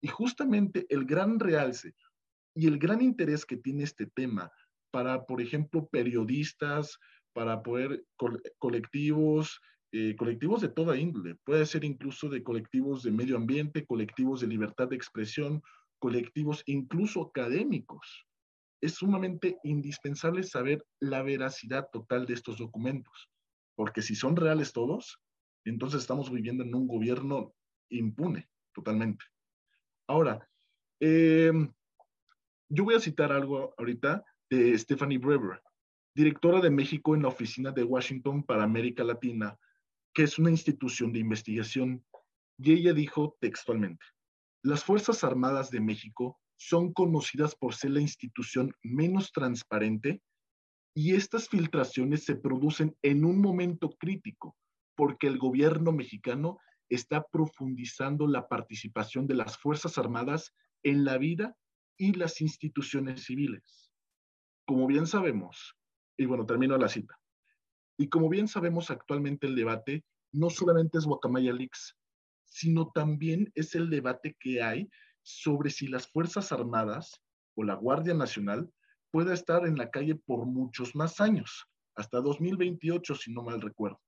[0.00, 1.94] Y justamente el gran realce
[2.54, 4.50] y el gran interés que tiene este tema
[4.90, 6.98] para, por ejemplo, periodistas,
[7.34, 8.02] para poder
[8.58, 9.60] colectivos,
[9.92, 14.46] eh, colectivos de toda índole, puede ser incluso de colectivos de medio ambiente, colectivos de
[14.46, 15.62] libertad de expresión,
[15.98, 18.26] colectivos incluso académicos.
[18.80, 23.30] Es sumamente indispensable saber la veracidad total de estos documentos,
[23.74, 25.20] porque si son reales todos,
[25.64, 27.54] entonces estamos viviendo en un gobierno
[27.90, 29.24] impune totalmente.
[30.06, 30.48] Ahora,
[31.00, 31.72] em,
[32.68, 35.60] yo voy a citar algo ahorita de Stephanie Brewer
[36.16, 39.58] directora de México en la Oficina de Washington para América Latina,
[40.14, 42.02] que es una institución de investigación,
[42.56, 44.02] y ella dijo textualmente,
[44.62, 50.22] las Fuerzas Armadas de México son conocidas por ser la institución menos transparente
[50.94, 54.56] y estas filtraciones se producen en un momento crítico
[54.94, 61.54] porque el gobierno mexicano está profundizando la participación de las Fuerzas Armadas en la vida
[61.98, 63.90] y las instituciones civiles.
[64.66, 65.76] Como bien sabemos,
[66.16, 67.18] y bueno, termino la cita.
[67.98, 71.96] Y como bien sabemos actualmente el debate no solamente es Guacamaya Leaks,
[72.44, 74.88] sino también es el debate que hay
[75.26, 77.20] sobre si las Fuerzas Armadas
[77.56, 78.72] o la Guardia Nacional
[79.10, 84.00] pueda estar en la calle por muchos más años, hasta 2028, si no mal recuerdo.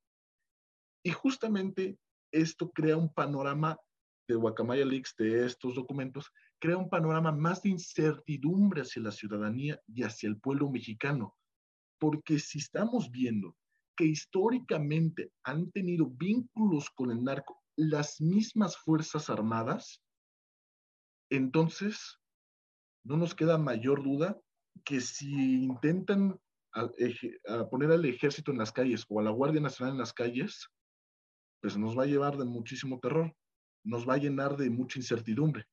[1.03, 1.99] Y justamente
[2.31, 3.77] esto crea un panorama
[4.29, 9.81] de Guacamaya Leaks, de estos documentos, crea un panorama más de incertidumbre hacia la ciudadanía
[9.87, 11.35] y hacia el pueblo mexicano,
[11.99, 13.57] porque si estamos viendo
[13.97, 20.01] que históricamente han tenido vínculos con el narco, las mismas Fuerzas Armadas,
[21.31, 22.19] entonces
[23.05, 24.41] no nos queda mayor duda
[24.85, 26.39] que si intentan
[27.71, 30.69] poner al ejército en las calles o a la Guardia Nacional en las calles,
[31.61, 33.35] pues nos va a llevar de muchísimo terror,
[33.85, 35.65] nos va a llenar de mucha incertidumbre.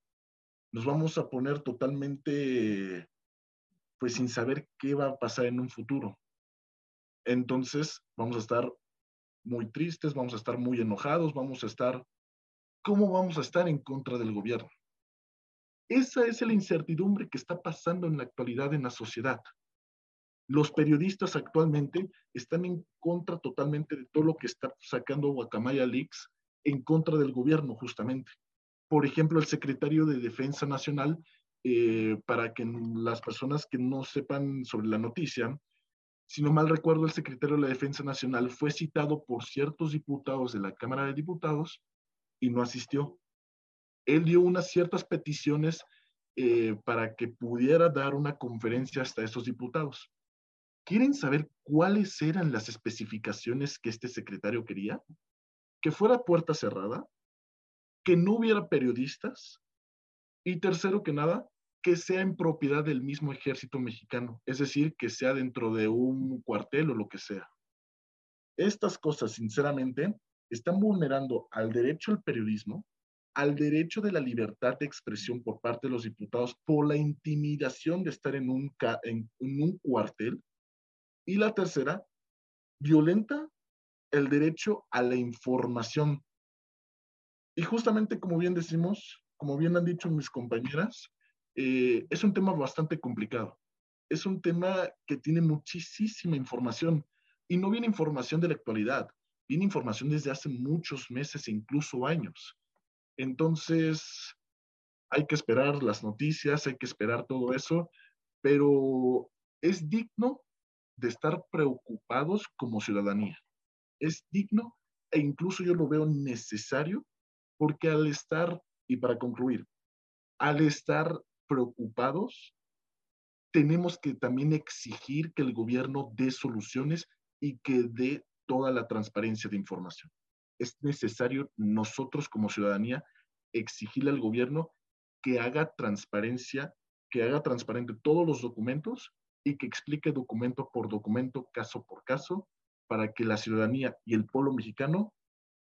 [0.71, 3.07] Nos vamos a poner totalmente,
[3.99, 6.17] pues sin saber qué va a pasar en un futuro.
[7.25, 8.71] Entonces vamos a estar
[9.43, 12.03] muy tristes, vamos a estar muy enojados, vamos a estar,
[12.83, 14.69] ¿cómo vamos a estar en contra del gobierno?
[15.87, 19.39] Esa es la incertidumbre que está pasando en la actualidad en la sociedad.
[20.47, 26.29] Los periodistas actualmente están en contra totalmente de todo lo que está sacando Guacamaya Leaks
[26.63, 28.31] en contra del gobierno, justamente.
[28.87, 31.17] Por ejemplo, el secretario de Defensa Nacional,
[31.63, 35.59] eh, para que las personas que no sepan sobre la noticia,
[36.27, 40.53] si no mal recuerdo, el secretario de la Defensa Nacional fue citado por ciertos diputados
[40.53, 41.81] de la Cámara de Diputados
[42.39, 43.17] y no asistió.
[44.05, 45.83] Él dio unas ciertas peticiones
[46.35, 50.11] eh, para que pudiera dar una conferencia hasta estos diputados.
[50.85, 55.01] ¿Quieren saber cuáles eran las especificaciones que este secretario quería?
[55.81, 57.05] Que fuera puerta cerrada,
[58.03, 59.59] que no hubiera periodistas
[60.45, 61.47] y tercero que nada,
[61.81, 66.41] que sea en propiedad del mismo ejército mexicano, es decir, que sea dentro de un
[66.41, 67.49] cuartel o lo que sea.
[68.57, 70.13] Estas cosas, sinceramente,
[70.49, 72.85] están vulnerando al derecho al periodismo,
[73.35, 78.03] al derecho de la libertad de expresión por parte de los diputados por la intimidación
[78.03, 80.41] de estar en un, cuartel
[81.27, 82.03] y la tercera,
[82.79, 83.47] violenta
[84.11, 86.23] el derecho a la información.
[87.57, 91.11] Y justamente como bien decimos, como bien han dicho mis compañeras,
[91.55, 93.59] eh, es un tema bastante complicado.
[94.09, 97.05] Es un tema que tiene muchísima información
[97.49, 99.09] y no viene información de la actualidad,
[99.49, 102.55] viene información desde hace muchos meses e incluso años.
[103.17, 104.36] Entonces,
[105.10, 107.89] hay que esperar las noticias, hay que esperar todo eso,
[108.41, 109.30] pero
[109.62, 110.41] es digno
[110.97, 113.38] de estar preocupados como ciudadanía.
[113.99, 114.75] Es digno
[115.12, 117.06] e incluso yo lo veo necesario
[117.58, 119.65] porque al estar, y para concluir,
[120.39, 122.54] al estar preocupados,
[123.54, 127.08] tenemos que también exigir que el gobierno dé soluciones
[127.41, 130.12] y que dé toda la transparencia de información.
[130.59, 133.03] Es necesario nosotros como ciudadanía
[133.53, 134.71] exigirle al gobierno
[135.21, 136.73] que haga transparencia,
[137.09, 139.11] que haga transparente todos los documentos
[139.43, 142.47] y que explique documento por documento, caso por caso,
[142.87, 145.13] para que la ciudadanía y el pueblo mexicano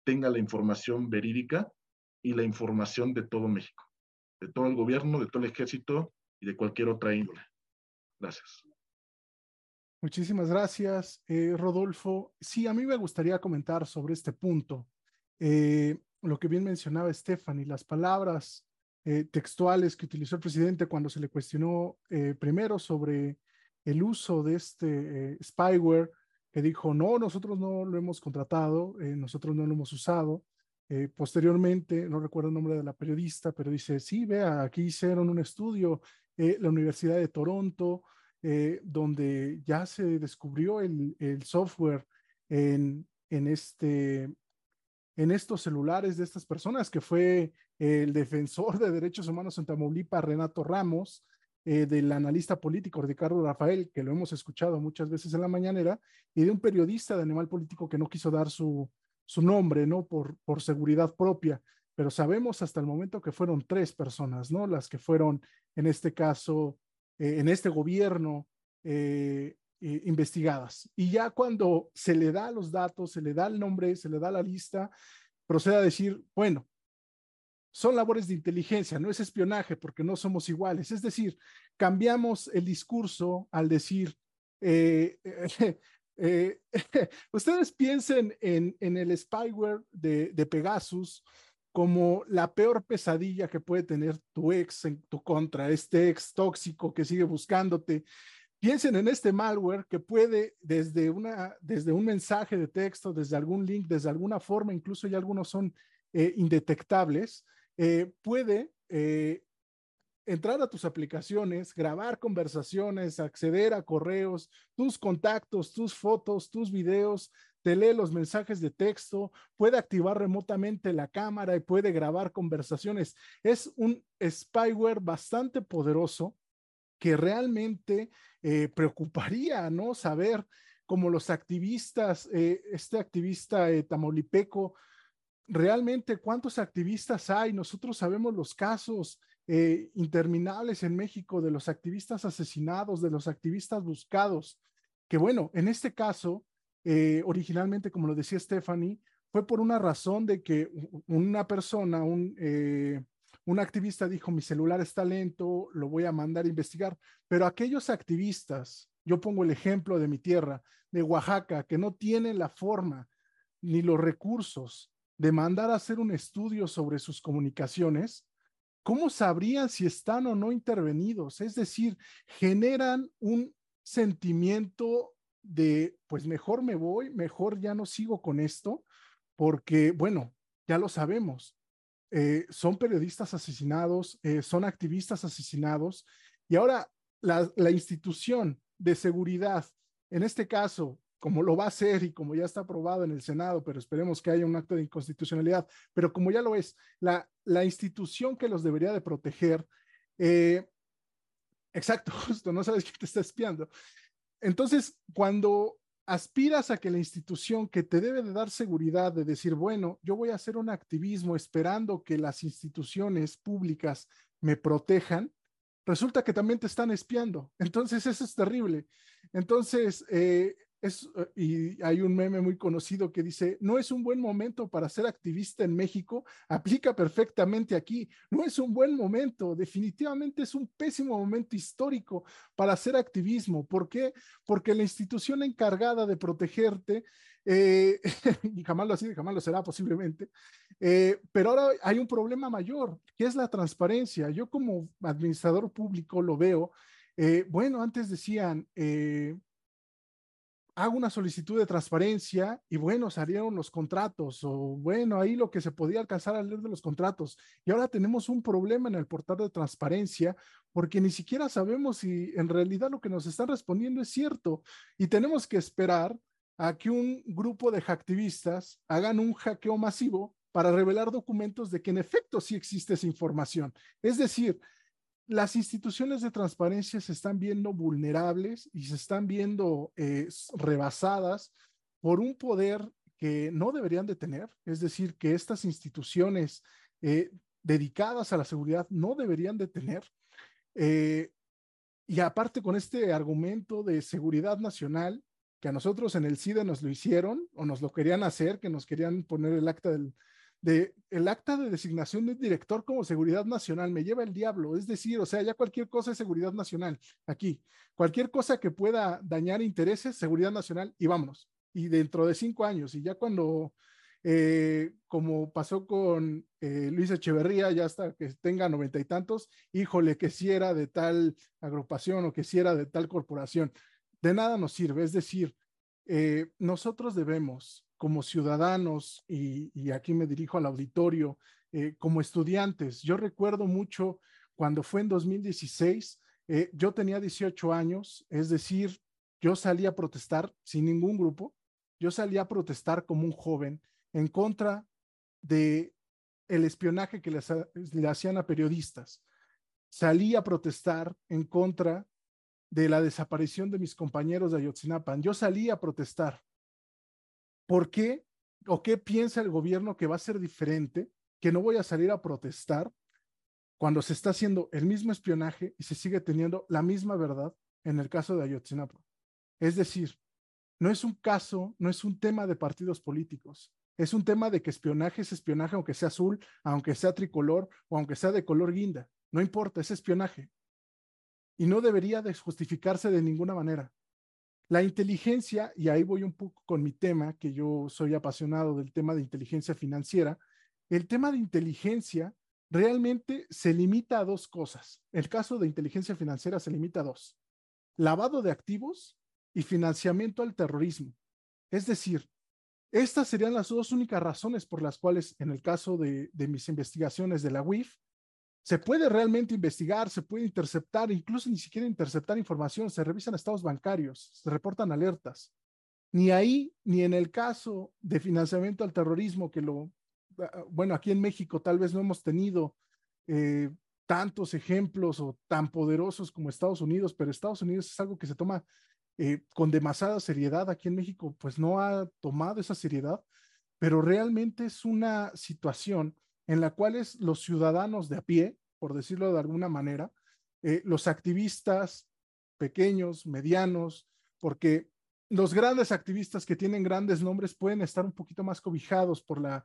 [0.04, 1.72] tenga la información verídica
[2.22, 3.84] y la información de todo México,
[4.40, 7.42] de todo el gobierno, de todo el ejército y de cualquier otra índole.
[8.20, 8.64] Gracias.
[10.04, 12.34] Muchísimas gracias, eh, Rodolfo.
[12.38, 14.86] Sí, a mí me gustaría comentar sobre este punto.
[15.40, 18.66] Eh, lo que bien mencionaba Stephanie, las palabras
[19.06, 21.96] eh, textuales que utilizó el presidente cuando se le cuestionó
[22.38, 23.38] primero sobre
[23.82, 26.10] el uso de este eh, spyware
[26.52, 30.44] que dijo, no, nosotros no lo hemos contratado, eh, nosotros no lo hemos usado.
[30.86, 35.30] Eh, posteriormente, no recuerdo el nombre de la periodista, pero dice, sí, vea, aquí hicieron
[35.30, 36.02] un estudio,
[36.36, 38.02] la Universidad de Toronto,
[38.82, 42.06] donde ya se descubrió el, el software
[42.48, 44.24] en, en, este,
[45.16, 50.24] en estos celulares de estas personas, que fue el defensor de derechos humanos en Tamaulipas,
[50.24, 51.24] Renato Ramos,
[51.66, 55.98] eh, del analista político Ricardo Rafael, que lo hemos escuchado muchas veces en la mañanera,
[56.34, 58.90] y de un periodista de Animal Político que no quiso dar su,
[59.24, 60.04] su nombre, ¿no?
[60.04, 61.62] Por, por seguridad propia,
[61.94, 64.66] pero sabemos hasta el momento que fueron tres personas, ¿no?
[64.66, 65.40] Las que fueron,
[65.74, 66.76] en este caso,
[67.18, 68.46] eh, en este gobierno,
[68.82, 70.88] eh, investigadas.
[70.96, 74.18] Y ya cuando se le da los datos, se le da el nombre, se le
[74.18, 74.90] da la lista,
[75.46, 76.66] procede a decir, bueno,
[77.74, 80.92] son labores de inteligencia, no es espionaje porque no somos iguales.
[80.92, 81.36] Es decir,
[81.76, 84.16] cambiamos el discurso al decir,
[84.60, 85.18] eh,
[86.16, 86.60] eh,
[87.32, 91.24] ustedes piensen en, el spyware de, de, Pegasus
[91.74, 96.94] como la peor pesadilla que puede tener tu ex en tu contra, este ex tóxico
[96.94, 98.04] que sigue buscándote.
[98.60, 103.66] Piensen en este malware que puede desde, una, desde un mensaje de texto, desde algún
[103.66, 105.74] link, desde alguna forma, incluso ya algunos son
[106.12, 107.44] eh, indetectables,
[107.76, 109.42] eh, puede eh,
[110.26, 117.32] entrar a tus aplicaciones, grabar conversaciones, acceder a correos, tus contactos, tus fotos, tus videos,
[117.64, 123.16] te lee los mensajes de texto, puede activar remotamente la cámara y puede grabar conversaciones.
[123.42, 126.36] Es un spyware bastante poderoso
[126.98, 128.10] que realmente
[128.42, 129.94] eh, preocuparía, ¿no?
[129.94, 130.46] Saber
[130.84, 134.74] como los activistas, eh, este activista eh, tamaulipeco,
[135.48, 137.54] realmente cuántos activistas hay.
[137.54, 144.58] Nosotros sabemos los casos interminables en México de los activistas asesinados, de los activistas buscados,
[145.06, 146.46] que bueno, en este caso,
[147.24, 150.68] originalmente, como lo decía Stephanie, fue por una razón de que
[151.06, 152.36] una persona, un,
[153.46, 157.90] un activista dijo, mi celular está lento, lo voy a mandar a investigar, pero aquellos
[157.90, 163.08] activistas, yo pongo el ejemplo de mi tierra, de Oaxaca, que no tienen la forma
[163.60, 168.26] ni los recursos de mandar a hacer un estudio sobre sus comunicaciones,
[168.82, 171.40] ¿cómo sabrían si están o no intervenidos?
[171.40, 175.12] Es decir, generan un sentimiento
[175.44, 178.84] de, pues mejor me voy, mejor ya no sigo con esto,
[179.36, 180.34] porque, bueno,
[180.66, 181.56] ya lo sabemos,
[182.10, 186.06] eh, son periodistas asesinados, eh, son activistas asesinados,
[186.48, 186.90] y ahora
[187.20, 189.64] la, la, institución de seguridad,
[190.10, 193.22] en este caso, como lo va a hacer y como ya está aprobado en el
[193.22, 197.28] Senado, pero esperemos que haya un acto de inconstitucionalidad, pero como ya lo es, la,
[197.44, 199.66] la institución que los debería de proteger,
[200.18, 200.68] eh,
[201.72, 203.68] exacto, justo, no sabes quién te está espiando.
[204.44, 209.54] Entonces, cuando aspiras a que la institución que te debe de dar seguridad de decir,
[209.54, 214.06] bueno, yo voy a hacer un activismo esperando que las instituciones públicas
[214.42, 215.32] me protejan,
[215.86, 217.50] resulta que también te están espiando.
[217.58, 218.86] Entonces, eso es terrible.
[219.32, 220.54] Entonces, eh,
[220.84, 224.88] eh, y hay un meme muy conocido que dice, no es un buen momento para
[224.90, 230.66] ser activista en México, aplica perfectamente aquí, no es un buen momento, definitivamente es un
[230.76, 232.24] pésimo momento histórico
[232.54, 233.64] para hacer activismo.
[233.66, 234.12] ¿Por qué?
[234.44, 237.04] Porque la institución encargada de protegerte,
[237.46, 238.00] eh,
[238.54, 240.28] y jamás lo ha sido jamás lo será posiblemente,
[240.80, 244.28] eh, pero ahora hay un problema mayor, que es la transparencia.
[244.28, 246.72] Yo como administrador público lo veo.
[247.48, 248.66] bueno, antes decían,
[250.76, 255.60] hago una solicitud de transparencia y bueno, salieron los contratos o bueno, ahí lo que
[255.60, 257.38] se podía alcanzar al leer de los contratos.
[257.64, 260.36] Y ahora tenemos un problema en el portal de transparencia
[260.72, 264.62] porque ni siquiera sabemos si en realidad lo que nos están respondiendo es cierto
[264.98, 266.16] y tenemos que esperar
[266.56, 271.90] a que un grupo de hacktivistas hagan un hackeo masivo para revelar documentos de que
[271.90, 273.72] en efecto sí existe esa información.
[274.02, 274.60] Es decir,
[275.26, 281.52] las instituciones de transparencia se están viendo vulnerables y se están viendo eh, rebasadas
[282.00, 286.62] por un poder que no deberían de tener, es decir, que estas instituciones
[287.00, 287.30] eh,
[287.62, 290.04] dedicadas a la seguridad no deberían de tener.
[290.74, 291.30] Eh,
[292.06, 295.24] y aparte con este argumento de seguridad nacional,
[295.60, 298.68] que a nosotros en el CIDE nos lo hicieron o nos lo querían hacer, que
[298.68, 300.12] nos querían poner el acta del,
[300.64, 304.86] de el acta de designación de director como seguridad nacional, me lleva el diablo, es
[304.86, 307.60] decir, o sea, ya cualquier cosa es seguridad nacional, aquí,
[307.94, 312.94] cualquier cosa que pueda dañar intereses, seguridad nacional, y vámonos, y dentro de cinco años,
[312.94, 313.74] y ya cuando,
[314.22, 320.16] eh, como pasó con eh, Luis Echeverría, ya hasta que tenga noventa y tantos, híjole,
[320.16, 323.70] que si era de tal agrupación o que si era de tal corporación,
[324.22, 325.54] de nada nos sirve, es decir,
[326.06, 331.38] eh, nosotros debemos como ciudadanos, y, aquí me dirijo al auditorio,
[331.72, 333.00] eh, como estudiantes.
[333.00, 334.20] Yo recuerdo mucho
[334.54, 339.00] cuando fue en 2016, eh, yo tenía 18 años, es decir,
[339.40, 341.54] yo salí a protestar sin ningún grupo,
[341.98, 343.80] yo salí a protestar como un joven
[344.12, 344.84] en contra
[345.40, 345.94] de
[346.48, 349.22] el espionaje que le hacían a periodistas.
[349.88, 352.06] Salí a protestar en contra
[352.68, 355.16] de la desaparición de mis compañeros de Ayotzinapa.
[355.16, 356.42] Yo salí a protestar
[357.66, 358.24] ¿Por qué
[358.66, 361.10] o qué piensa el gobierno que va a ser diferente,
[361.40, 362.90] que no voy a salir a protestar
[363.78, 367.54] cuando se está haciendo el mismo espionaje y se sigue teniendo la misma verdad
[367.84, 368.98] en el caso de Ayotzinapa?
[369.60, 370.18] Es decir,
[370.80, 373.72] no es un caso, no es un tema de partidos políticos.
[373.96, 377.96] Es un tema de que espionaje es espionaje, aunque sea azul, aunque sea tricolor o
[377.96, 379.08] aunque sea de color guinda.
[379.30, 380.50] No importa, es espionaje.
[381.56, 383.92] Y no debería de justificarse de ninguna manera.
[384.68, 388.92] La inteligencia, y ahí voy un poco con mi tema, que yo soy apasionado del
[388.92, 390.38] tema de inteligencia financiera,
[390.88, 392.34] el tema de inteligencia
[392.70, 395.02] realmente se limita a dos cosas.
[395.12, 397.38] El caso de inteligencia financiera se limita a dos.
[397.96, 399.18] Lavado de activos
[399.54, 401.14] y financiamiento al terrorismo.
[401.70, 402.28] Es decir,
[402.90, 407.42] estas serían las dos únicas razones por las cuales en el caso de, mis investigaciones
[407.42, 407.96] de la UIF
[408.64, 413.62] se puede realmente investigar, se puede interceptar, incluso ni siquiera interceptar información, se revisan estados
[413.62, 415.52] bancarios, se reportan alertas.
[416.12, 419.92] Ni ahí, ni en el caso de financiamiento al terrorismo, que lo,
[420.38, 422.74] ah, bueno, aquí en México tal vez no hemos tenido
[423.26, 423.68] eh,
[424.06, 428.34] tantos ejemplos o tan poderosos como Estados Unidos, pero Estados Unidos es algo que se
[428.34, 428.64] toma
[429.18, 430.70] eh, con demasiada seriedad.
[430.70, 433.22] Aquí en México, pues no ha tomado esa seriedad,
[433.78, 436.16] pero realmente es una situación
[436.46, 440.12] en la cual los ciudadanos de a pie, por decirlo de alguna manera,
[440.62, 442.08] eh, los activistas
[442.58, 444.08] pequeños, medianos,
[444.40, 444.90] porque
[445.30, 449.64] los grandes activistas que tienen grandes nombres pueden estar un poquito más cobijados por la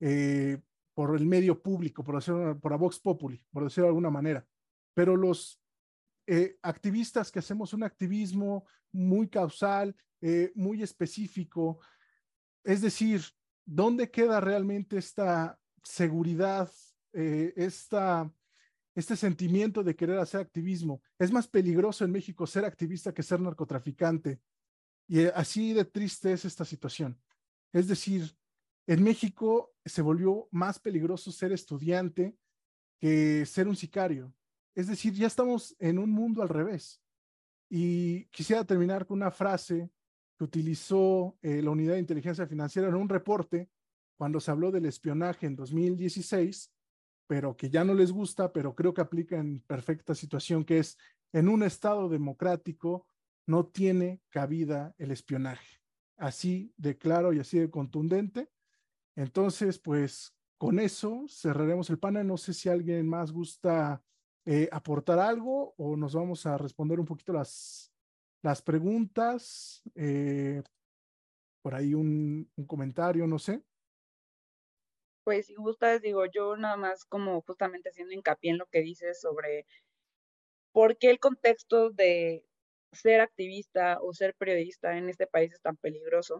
[0.00, 0.60] eh,
[0.94, 4.46] por el medio público, por decirlo, por la Vox Populi, por decirlo de alguna manera.
[4.94, 5.60] Pero los
[6.26, 9.94] eh, activistas que hacemos un activismo muy causal,
[10.54, 11.78] muy específico,
[12.64, 13.22] es decir,
[13.64, 15.56] ¿dónde queda realmente esta
[15.86, 16.70] seguridad,
[17.12, 18.30] esta,
[18.94, 21.00] este sentimiento de querer hacer activismo?
[21.18, 24.40] Es más peligroso en México ser activista que ser narcotraficante.
[25.08, 27.18] Y así de triste es esta situación.
[27.72, 28.36] Es decir,
[28.86, 32.36] en México se volvió más peligroso ser estudiante
[32.98, 34.32] que ser un sicario.
[34.74, 37.02] Es decir, ya estamos en un mundo al revés.
[37.68, 39.90] Y quisiera terminar con una frase
[40.36, 43.68] que utilizó eh, la Unidad de Inteligencia Financiera en un reporte
[44.16, 46.72] cuando se habló del espionaje en 2016,
[47.26, 50.96] pero que ya no les gusta, pero creo que aplica en perfecta situación, que es
[51.32, 53.06] en un Estado democrático
[53.46, 55.80] no tiene cabida el espionaje.
[56.16, 58.50] Así de claro y así de contundente.
[59.14, 62.26] Entonces, pues con eso cerraremos el panel.
[62.26, 64.02] No sé si alguien más gusta
[64.44, 67.92] eh, aportar algo o nos vamos a responder un poquito las,
[68.42, 69.82] las preguntas.
[69.94, 70.62] Eh,
[71.62, 73.62] por ahí un, un, comentario, no sé.
[75.26, 79.20] Pues si gustas, digo, yo nada más como justamente haciendo hincapié en lo que dices
[79.20, 79.66] sobre
[80.70, 82.44] por qué el contexto de
[82.92, 86.38] ser activista o ser periodista en este país es tan peligroso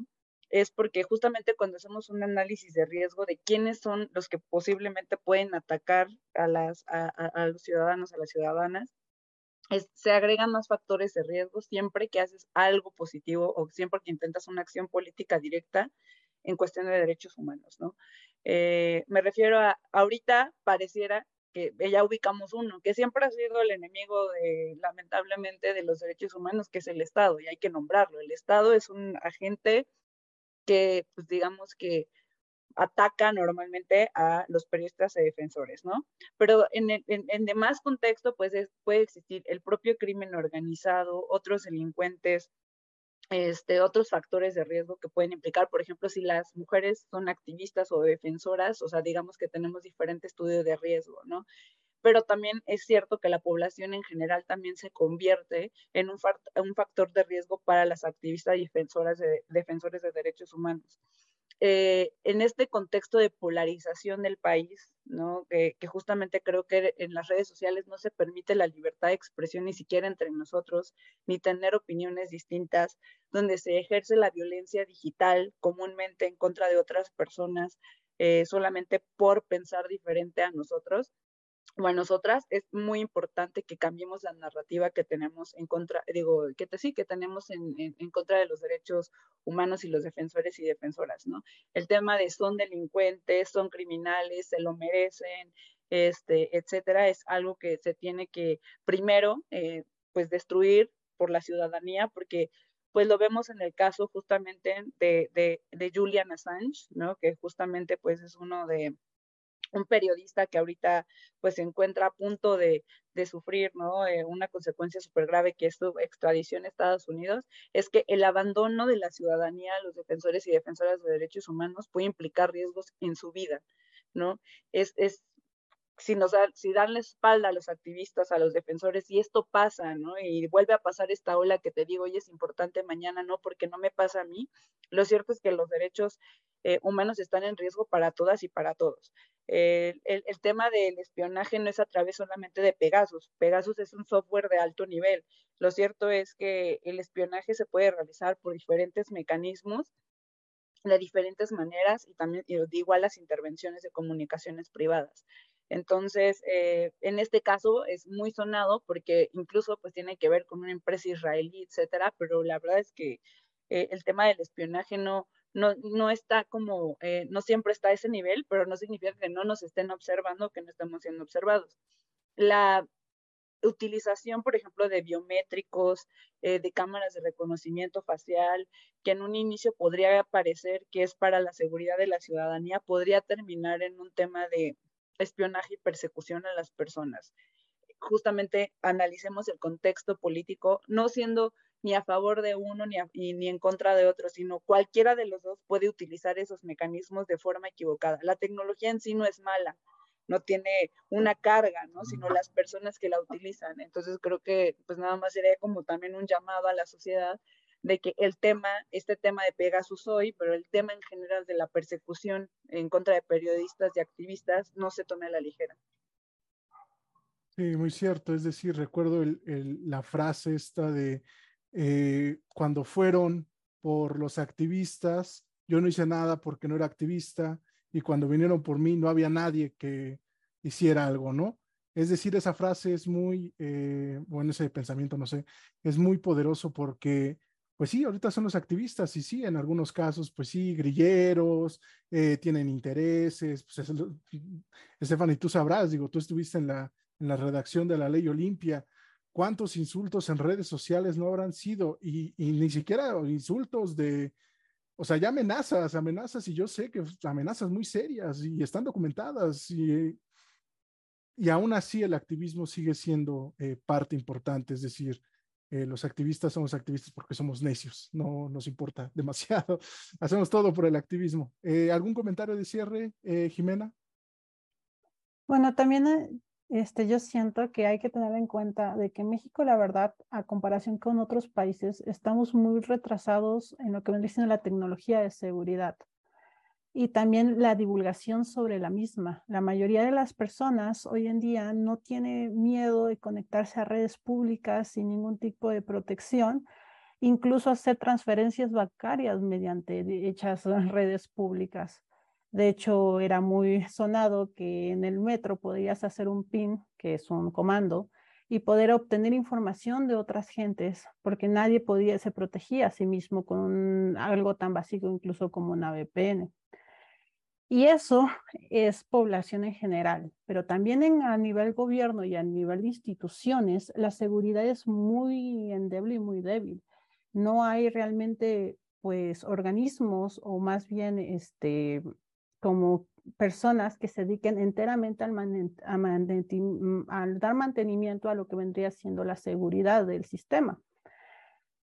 [0.51, 5.16] es porque justamente cuando hacemos un análisis de riesgo de quiénes son los que posiblemente
[5.16, 8.95] pueden atacar a, las, a, los ciudadanos, a las ciudadanas,
[9.95, 14.47] se agregan más factores de riesgo siempre que haces algo positivo o siempre que intentas
[14.47, 15.91] una acción política directa
[16.45, 17.97] en cuestión de derechos humanos, ¿no?
[18.49, 23.70] Eh, me refiero a, ahorita pareciera que ya ubicamos uno, que siempre ha sido el
[23.70, 28.20] enemigo de, lamentablemente, de los derechos humanos, que es el Estado, y hay que nombrarlo.
[28.20, 29.86] El Estado es un agente
[30.66, 32.09] que, pues digamos que
[32.76, 36.07] ataca normalmente a los periodistas y defensores, ¿no?
[36.36, 38.53] Pero en, en, demás contexto, pues
[38.84, 42.51] puede existir el propio crimen organizado, otros delincuentes,
[43.31, 47.93] este, otros factores de riesgo que pueden implicar, por ejemplo, si las mujeres son activistas
[47.93, 51.45] o defensoras, o sea, digamos que tenemos diferentes estudios de riesgo, ¿no?
[52.07, 56.18] pero también es cierto que la población en general también se convierte en un,
[56.55, 61.01] un factor de riesgo para las activistas y defensoras de, defensores de derechos humanos.
[61.61, 65.46] Eh, en este contexto de polarización del país, ¿no?
[65.48, 69.64] Que, justamente creo que en las redes sociales no se permite la libertad de expresión
[69.64, 70.94] ni siquiera entre nosotros,
[71.26, 72.98] ni tener opiniones distintas,
[73.32, 77.78] donde se ejerce la violencia digital comúnmente en contra de otras personas
[78.18, 81.11] eh, solamente por pensar diferente a nosotros
[81.79, 86.47] o a nosotras, es muy importante que cambiemos la narrativa que tenemos en contra, digo,
[86.57, 89.12] que sí, que tenemos en, en, contra de los derechos
[89.45, 91.43] humanos y los defensores y defensoras, ¿no?
[91.74, 95.53] El tema de son delincuentes, son criminales, se lo merecen,
[95.91, 102.09] este, etcétera, es algo que se tiene que primero, eh, pues, destruir por la ciudadanía,
[102.09, 102.51] porque
[102.93, 107.16] pues lo vemos en el caso justamente de, de, de Julian Assange, ¿no?
[107.16, 108.95] Que justamente pues es uno de,
[109.72, 111.06] un periodista que ahorita
[111.40, 114.06] pues se encuentra a punto de, de sufrir ¿no?
[114.06, 118.24] Eh, una consecuencia súper grave que es su extradición a Estados Unidos, es que el
[118.24, 122.86] abandono de la ciudadanía a los defensores y defensoras de derechos humanos puede implicar riesgos
[123.00, 123.62] en su vida,
[124.14, 124.40] ¿no?
[124.72, 125.22] Es, es
[125.99, 129.49] si, nos da, si dan la espalda a los activistas, a los defensores, y esto
[129.51, 130.18] pasa, ¿no?
[130.18, 133.66] Y vuelve a pasar esta ola que te digo, hoy es importante, mañana no, porque
[133.66, 134.49] no me pasa a mí,
[134.90, 136.18] lo cierto es que los derechos
[136.64, 139.12] eh, humanos están en riesgo para todas y para todos.
[139.49, 143.30] el, el, tema del espionaje no es a través solamente de Pegasus.
[143.38, 145.24] Pegasus es un software de alto nivel.
[145.59, 149.92] Lo cierto es que el espionaje se puede realizar por diferentes mecanismos
[150.84, 155.24] de diferentes maneras y también y igual las intervenciones de comunicaciones privadas.
[155.68, 160.60] Entonces, eh, en este caso es muy sonado porque incluso pues tiene que ver con
[160.60, 163.20] una empresa israelí, etcétera, pero la verdad es que
[163.70, 167.92] eh, el tema del espionaje no, no, no está como, eh, no siempre está a
[167.92, 171.76] ese nivel, pero no significa que no nos estén observando, que no estemos siendo observados.
[172.36, 172.86] La
[173.62, 176.06] utilización, por ejemplo, de biométricos,
[176.42, 178.68] de cámaras de reconocimiento facial,
[179.02, 183.20] que en un inicio podría parecer que es para la seguridad de la ciudadanía, podría
[183.22, 184.76] terminar en un tema de,
[185.18, 187.34] espionaje y persecución a las personas.
[187.98, 191.52] Justamente analicemos el contexto político, no siendo
[191.82, 192.98] ni a favor de uno ni,
[193.34, 197.38] ni en contra de otro, sino cualquiera de los dos puede utilizar esos mecanismos de
[197.38, 198.18] forma equivocada.
[198.22, 199.76] La tecnología en sí no es mala,
[200.28, 202.04] no tiene una carga, ¿no?
[202.04, 203.80] Sino las personas que la utilizan.
[203.80, 207.40] Entonces creo que pues nada más sería como también un llamado a la sociedad
[207.87, 211.55] de que el tema, este tema de Pegasus hoy, pero el tema en general de
[211.55, 215.76] la persecución en contra de periodistas y activistas no se tome a la ligera.
[217.55, 218.34] Sí, muy cierto.
[218.34, 221.22] Es decir, recuerdo el, la frase esta de
[221.72, 223.49] eh, cuando fueron
[223.80, 227.61] por los activistas, yo no hice nada porque no era activista
[227.93, 230.18] y cuando vinieron por mí no había nadie que
[230.62, 231.59] hiciera algo, ¿no?
[231.95, 235.47] Es decir, esa frase es muy, eh, bueno, ese pensamiento, no sé,
[235.82, 237.39] es muy poderoso porque,
[237.77, 242.39] pues sí, ahorita son los activistas y sí, en algunos casos, pues sí, grilleros, eh,
[242.39, 243.93] tienen intereses, pues
[244.99, 248.87] Estefan, tú sabrás, digo, tú estuviste en la, en la redacción de la ley Olimpia,
[249.31, 254.33] cuántos insultos en redes sociales no habrán sido y, ni siquiera insultos de,
[254.97, 259.70] o sea, ya amenazas, amenazas y yo sé que amenazas muy serias y están documentadas
[259.70, 260.18] y,
[261.37, 265.20] y aún así el activismo sigue siendo eh, parte importante, es decir,
[265.70, 269.78] eh, los activistas somos activistas porque somos necios, no nos importa demasiado,
[270.20, 271.52] hacemos todo por el activismo.
[271.62, 273.12] Eh, ¿Algún comentario de cierre,
[273.50, 273.92] Jimena?
[275.48, 279.76] Bueno, también este, yo siento que hay que tener en cuenta de que México, la
[279.76, 284.62] verdad, a comparación con otros países, estamos muy retrasados en lo que viene siendo la
[284.62, 285.96] tecnología de seguridad
[286.99, 289.44] y también la divulgación sobre la misma.
[289.49, 294.16] La mayoría de las personas hoy en día no tiene miedo de conectarse a redes
[294.16, 296.64] públicas sin ningún tipo de protección,
[297.20, 302.01] incluso hacer transferencias bancarias mediante hechas redes públicas.
[302.51, 307.30] De hecho, era muy sonado que en el metro podías hacer un PIN, que es
[307.30, 308.09] un comando,
[308.49, 313.44] y poder obtener información de otras gentes, porque nadie podía, se protegía a sí mismo
[313.44, 316.51] con algo tan básico incluso como una VPN.
[317.68, 318.28] Y eso
[318.70, 323.92] es población en general, pero también en, a nivel gobierno y a nivel de instituciones,
[323.96, 326.82] la seguridad es muy endeble y muy débil.
[327.32, 332.02] No hay realmente pues organismos o más bien este,
[332.60, 333.06] como
[333.36, 335.34] personas que se dediquen enteramente al,
[337.38, 340.80] dar mantenimiento a lo que vendría siendo la seguridad del sistema.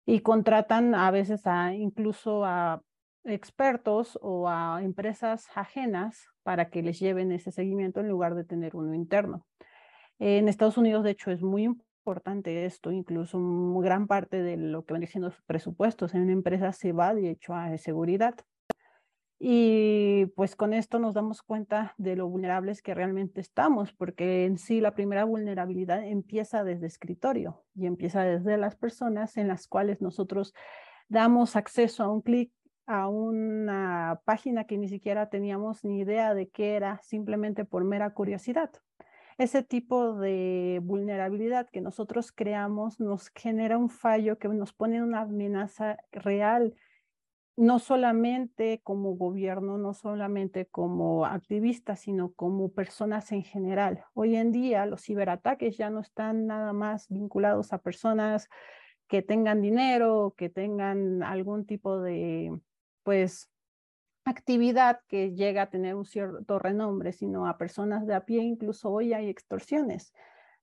[0.05, 2.83] Y contratan a veces a incluso a
[3.25, 8.77] expertos o a empresas ajenas para que les lleven ese seguimiento en lugar de tener
[8.77, 9.47] uno interno.
[10.19, 13.39] En Estados Unidos, de hecho, es muy importante esto, incluso
[13.81, 17.55] gran parte de lo que vendría siendo presupuestos en una empresa se va de hecho
[17.55, 18.35] a seguridad.
[19.45, 24.57] Y pues con esto nos damos cuenta de lo vulnerables que realmente estamos, porque en
[24.57, 30.01] sí la primera vulnerabilidad empieza desde escritorio y empieza desde las personas en las cuales
[30.01, 30.55] nosotros
[31.09, 32.53] damos acceso a un clic
[32.87, 38.15] a una página que ni siquiera teníamos ni idea de qué era, simplemente por mera
[38.15, 38.71] curiosidad.
[39.39, 45.23] Ese tipo de vulnerabilidad que nosotros creamos nos genera un fallo que nos pone una
[45.23, 46.75] amenaza real
[47.57, 54.05] no solamente como gobierno, no solamente como activistas, sino como personas en general.
[54.15, 58.49] Hoy en día los ciberataques ya no están nada más vinculados a personas
[59.07, 62.59] que tengan dinero, que tengan algún tipo de,
[63.03, 63.51] pues,
[64.25, 68.91] actividad que llega a tener un cierto renombre, sino a personas de a pie, incluso
[68.91, 70.13] hoy hay extorsiones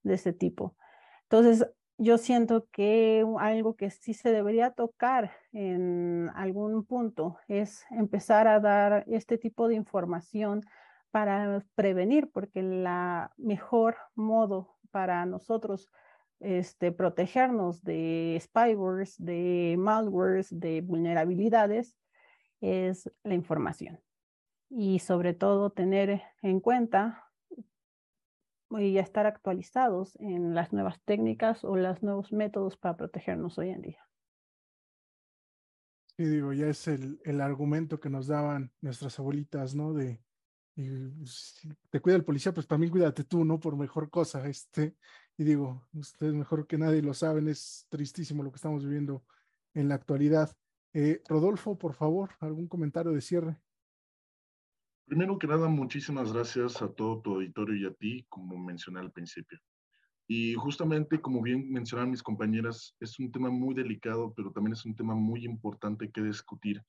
[0.03, 0.75] de ese tipo.
[1.23, 1.67] Entonces,
[1.97, 8.61] yo siento que algo que sí se debería tocar en algún punto es empezar a
[8.61, 10.61] dar este tipo de información
[11.11, 15.89] para prevenir, porque la mejor modo para nosotros
[16.39, 21.97] este, protegernos de spywares, de malwares, de vulnerabilidades,
[22.61, 23.99] es la información.
[24.69, 27.25] Y sobre todo tener en cuenta
[28.71, 33.81] y estar actualizados en las nuevas técnicas o los nuevos métodos para protegernos hoy en
[33.81, 34.07] día.
[36.17, 39.93] Sí, digo, ya es el, el argumento que nos daban nuestras abuelitas, ¿no?
[39.93, 40.21] De,
[41.25, 43.59] si te cuida el policía, pues también cuídate tú, ¿no?
[43.59, 44.95] Por mejor cosa, este.
[45.37, 49.23] Y digo, ustedes mejor que nadie lo saben, es tristísimo lo que estamos viviendo
[49.73, 50.51] en la actualidad.
[50.93, 53.57] Eh, Rodolfo, por favor, algún comentario de cierre.
[55.05, 59.11] Primero que nada, muchísimas gracias a todo tu auditorio y a ti, como mencioné al
[59.11, 59.59] principio.
[60.27, 64.85] Y justamente, como bien mencionaron mis compañeras, es un tema muy delicado, pero también es
[64.85, 66.83] un tema muy importante que discutir.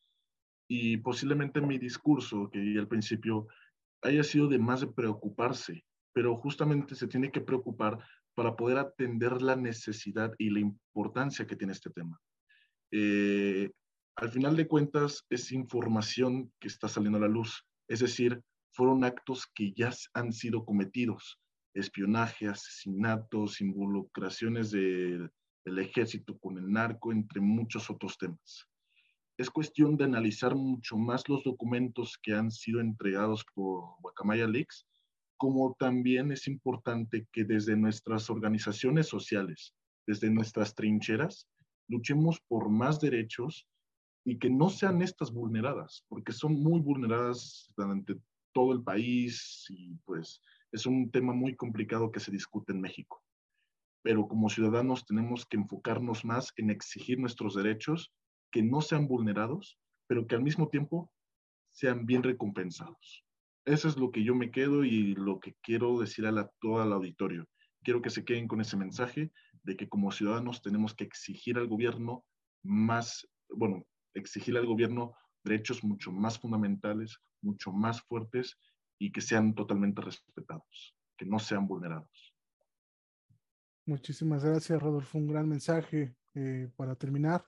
[0.68, 3.48] Y posiblemente mi discurso, que di al principio,
[4.02, 7.98] haya sido de más de preocuparse, pero justamente se tiene que preocupar
[8.34, 12.18] para poder atender la necesidad y la importancia que tiene este tema.
[12.92, 13.70] eh,
[14.20, 17.66] al final de cuentas es información que está saliendo a la luz.
[17.88, 21.40] Es decir, fueron actos que ya han sido cometidos.
[21.72, 25.30] Espionaje, asesinatos, involucraciones del
[25.78, 28.66] ejército con el narco, entre muchos otros temas.
[29.38, 34.86] Es cuestión de analizar mucho más los documentos que han sido entregados por Guacamaya Leaks,
[35.38, 39.74] como también es importante que desde nuestras organizaciones sociales,
[40.06, 41.48] desde nuestras trincheras,
[41.88, 43.66] luchemos por más derechos
[44.24, 48.16] y que no sean estas vulneradas, porque son muy vulneradas durante
[48.52, 50.40] todo el país y pues
[50.72, 53.22] es un tema muy complicado que se discute en México.
[54.02, 58.12] Pero como ciudadanos tenemos que enfocarnos más en exigir nuestros derechos
[58.50, 61.12] que no sean vulnerados, pero que al mismo tiempo
[61.72, 63.24] sean bien recompensados.
[63.64, 66.82] Eso es lo que yo me quedo y lo que quiero decir a la, todo
[66.82, 67.46] el auditorio.
[67.82, 69.30] Quiero que se queden con ese mensaje
[69.62, 72.24] de que como ciudadanos tenemos que exigir al gobierno
[72.62, 78.58] más, bueno, exigir al gobierno derechos mucho más fundamentales, mucho más fuertes
[78.98, 82.34] y que sean totalmente respetados, que no sean vulnerados.
[83.86, 85.18] Muchísimas gracias, Rodolfo.
[85.18, 87.44] Un gran mensaje eh, para terminar.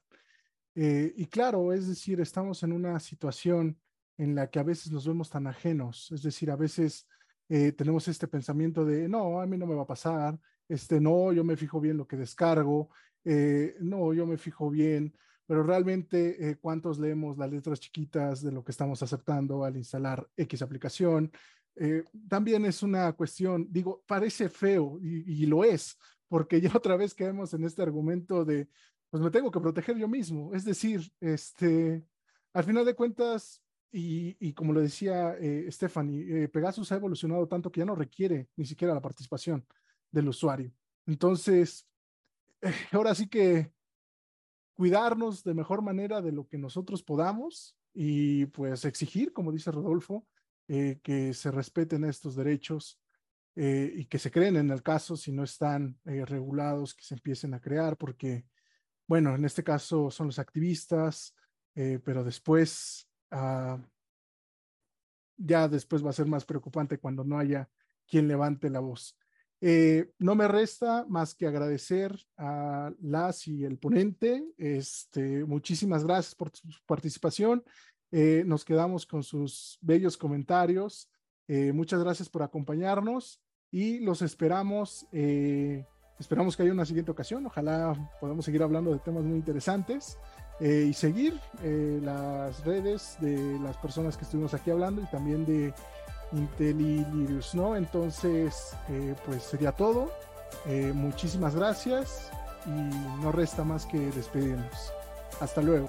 [0.74, 3.78] Eh, y claro, es decir, estamos en una situación
[4.16, 7.06] en la que a veces nos vemos tan ajenos, es decir, a veces
[7.48, 10.38] eh, tenemos este pensamiento de, no, a mí no me va a pasar,
[10.68, 12.90] este, no, yo me fijo bien lo que descargo,
[13.24, 15.14] no, yo me fijo bien
[15.46, 20.28] pero realmente eh, cuántos leemos las letras chiquitas de lo que estamos aceptando al instalar
[20.36, 21.32] X aplicación.
[21.76, 27.14] Eh, también es una cuestión, digo, parece feo y, lo es, porque ya otra vez
[27.14, 28.68] caemos en este argumento de,
[29.10, 30.54] pues me tengo que proteger yo mismo.
[30.54, 32.04] Es decir, este,
[32.52, 37.70] al final de cuentas, y, y como lo decía eh, Stephanie, Pegasus ha evolucionado tanto
[37.70, 39.66] que ya no requiere ni siquiera la participación
[40.10, 40.72] del usuario.
[41.06, 41.86] Entonces,
[42.92, 43.70] ahora sí que
[44.74, 50.26] cuidarnos de mejor manera de lo que nosotros podamos y pues exigir, como dice Rodolfo,
[50.68, 53.00] eh, que se respeten estos derechos
[53.56, 57.14] eh, y que se creen en el caso si no están eh, regulados, que se
[57.14, 58.46] empiecen a crear, porque,
[59.06, 61.34] bueno, en este caso son los activistas,
[61.74, 63.78] pero después, ah,
[65.38, 67.68] ya después va a ser más preocupante cuando no haya
[68.06, 69.18] quien levante la voz.
[69.64, 74.44] Eh, no me resta más que agradecer a las y el ponente.
[74.58, 77.62] Este, muchísimas gracias por su participación.
[78.10, 81.08] Eh, nos quedamos con sus bellos comentarios.
[81.46, 83.40] Eh, muchas gracias por acompañarnos
[83.70, 85.06] y los esperamos.
[86.18, 87.46] esperamos que haya una siguiente ocasión.
[87.46, 90.18] Ojalá podamos seguir hablando de temas muy interesantes
[90.60, 91.38] y seguir
[92.02, 95.72] las redes de las personas que estuvimos aquí hablando y también de
[96.32, 97.76] IntelliLirius, ¿no?
[97.76, 100.10] Entonces, eh, pues sería todo.
[100.66, 102.30] Eh, muchísimas gracias
[102.66, 104.92] y no resta más que despedirnos.
[105.40, 105.88] Hasta luego.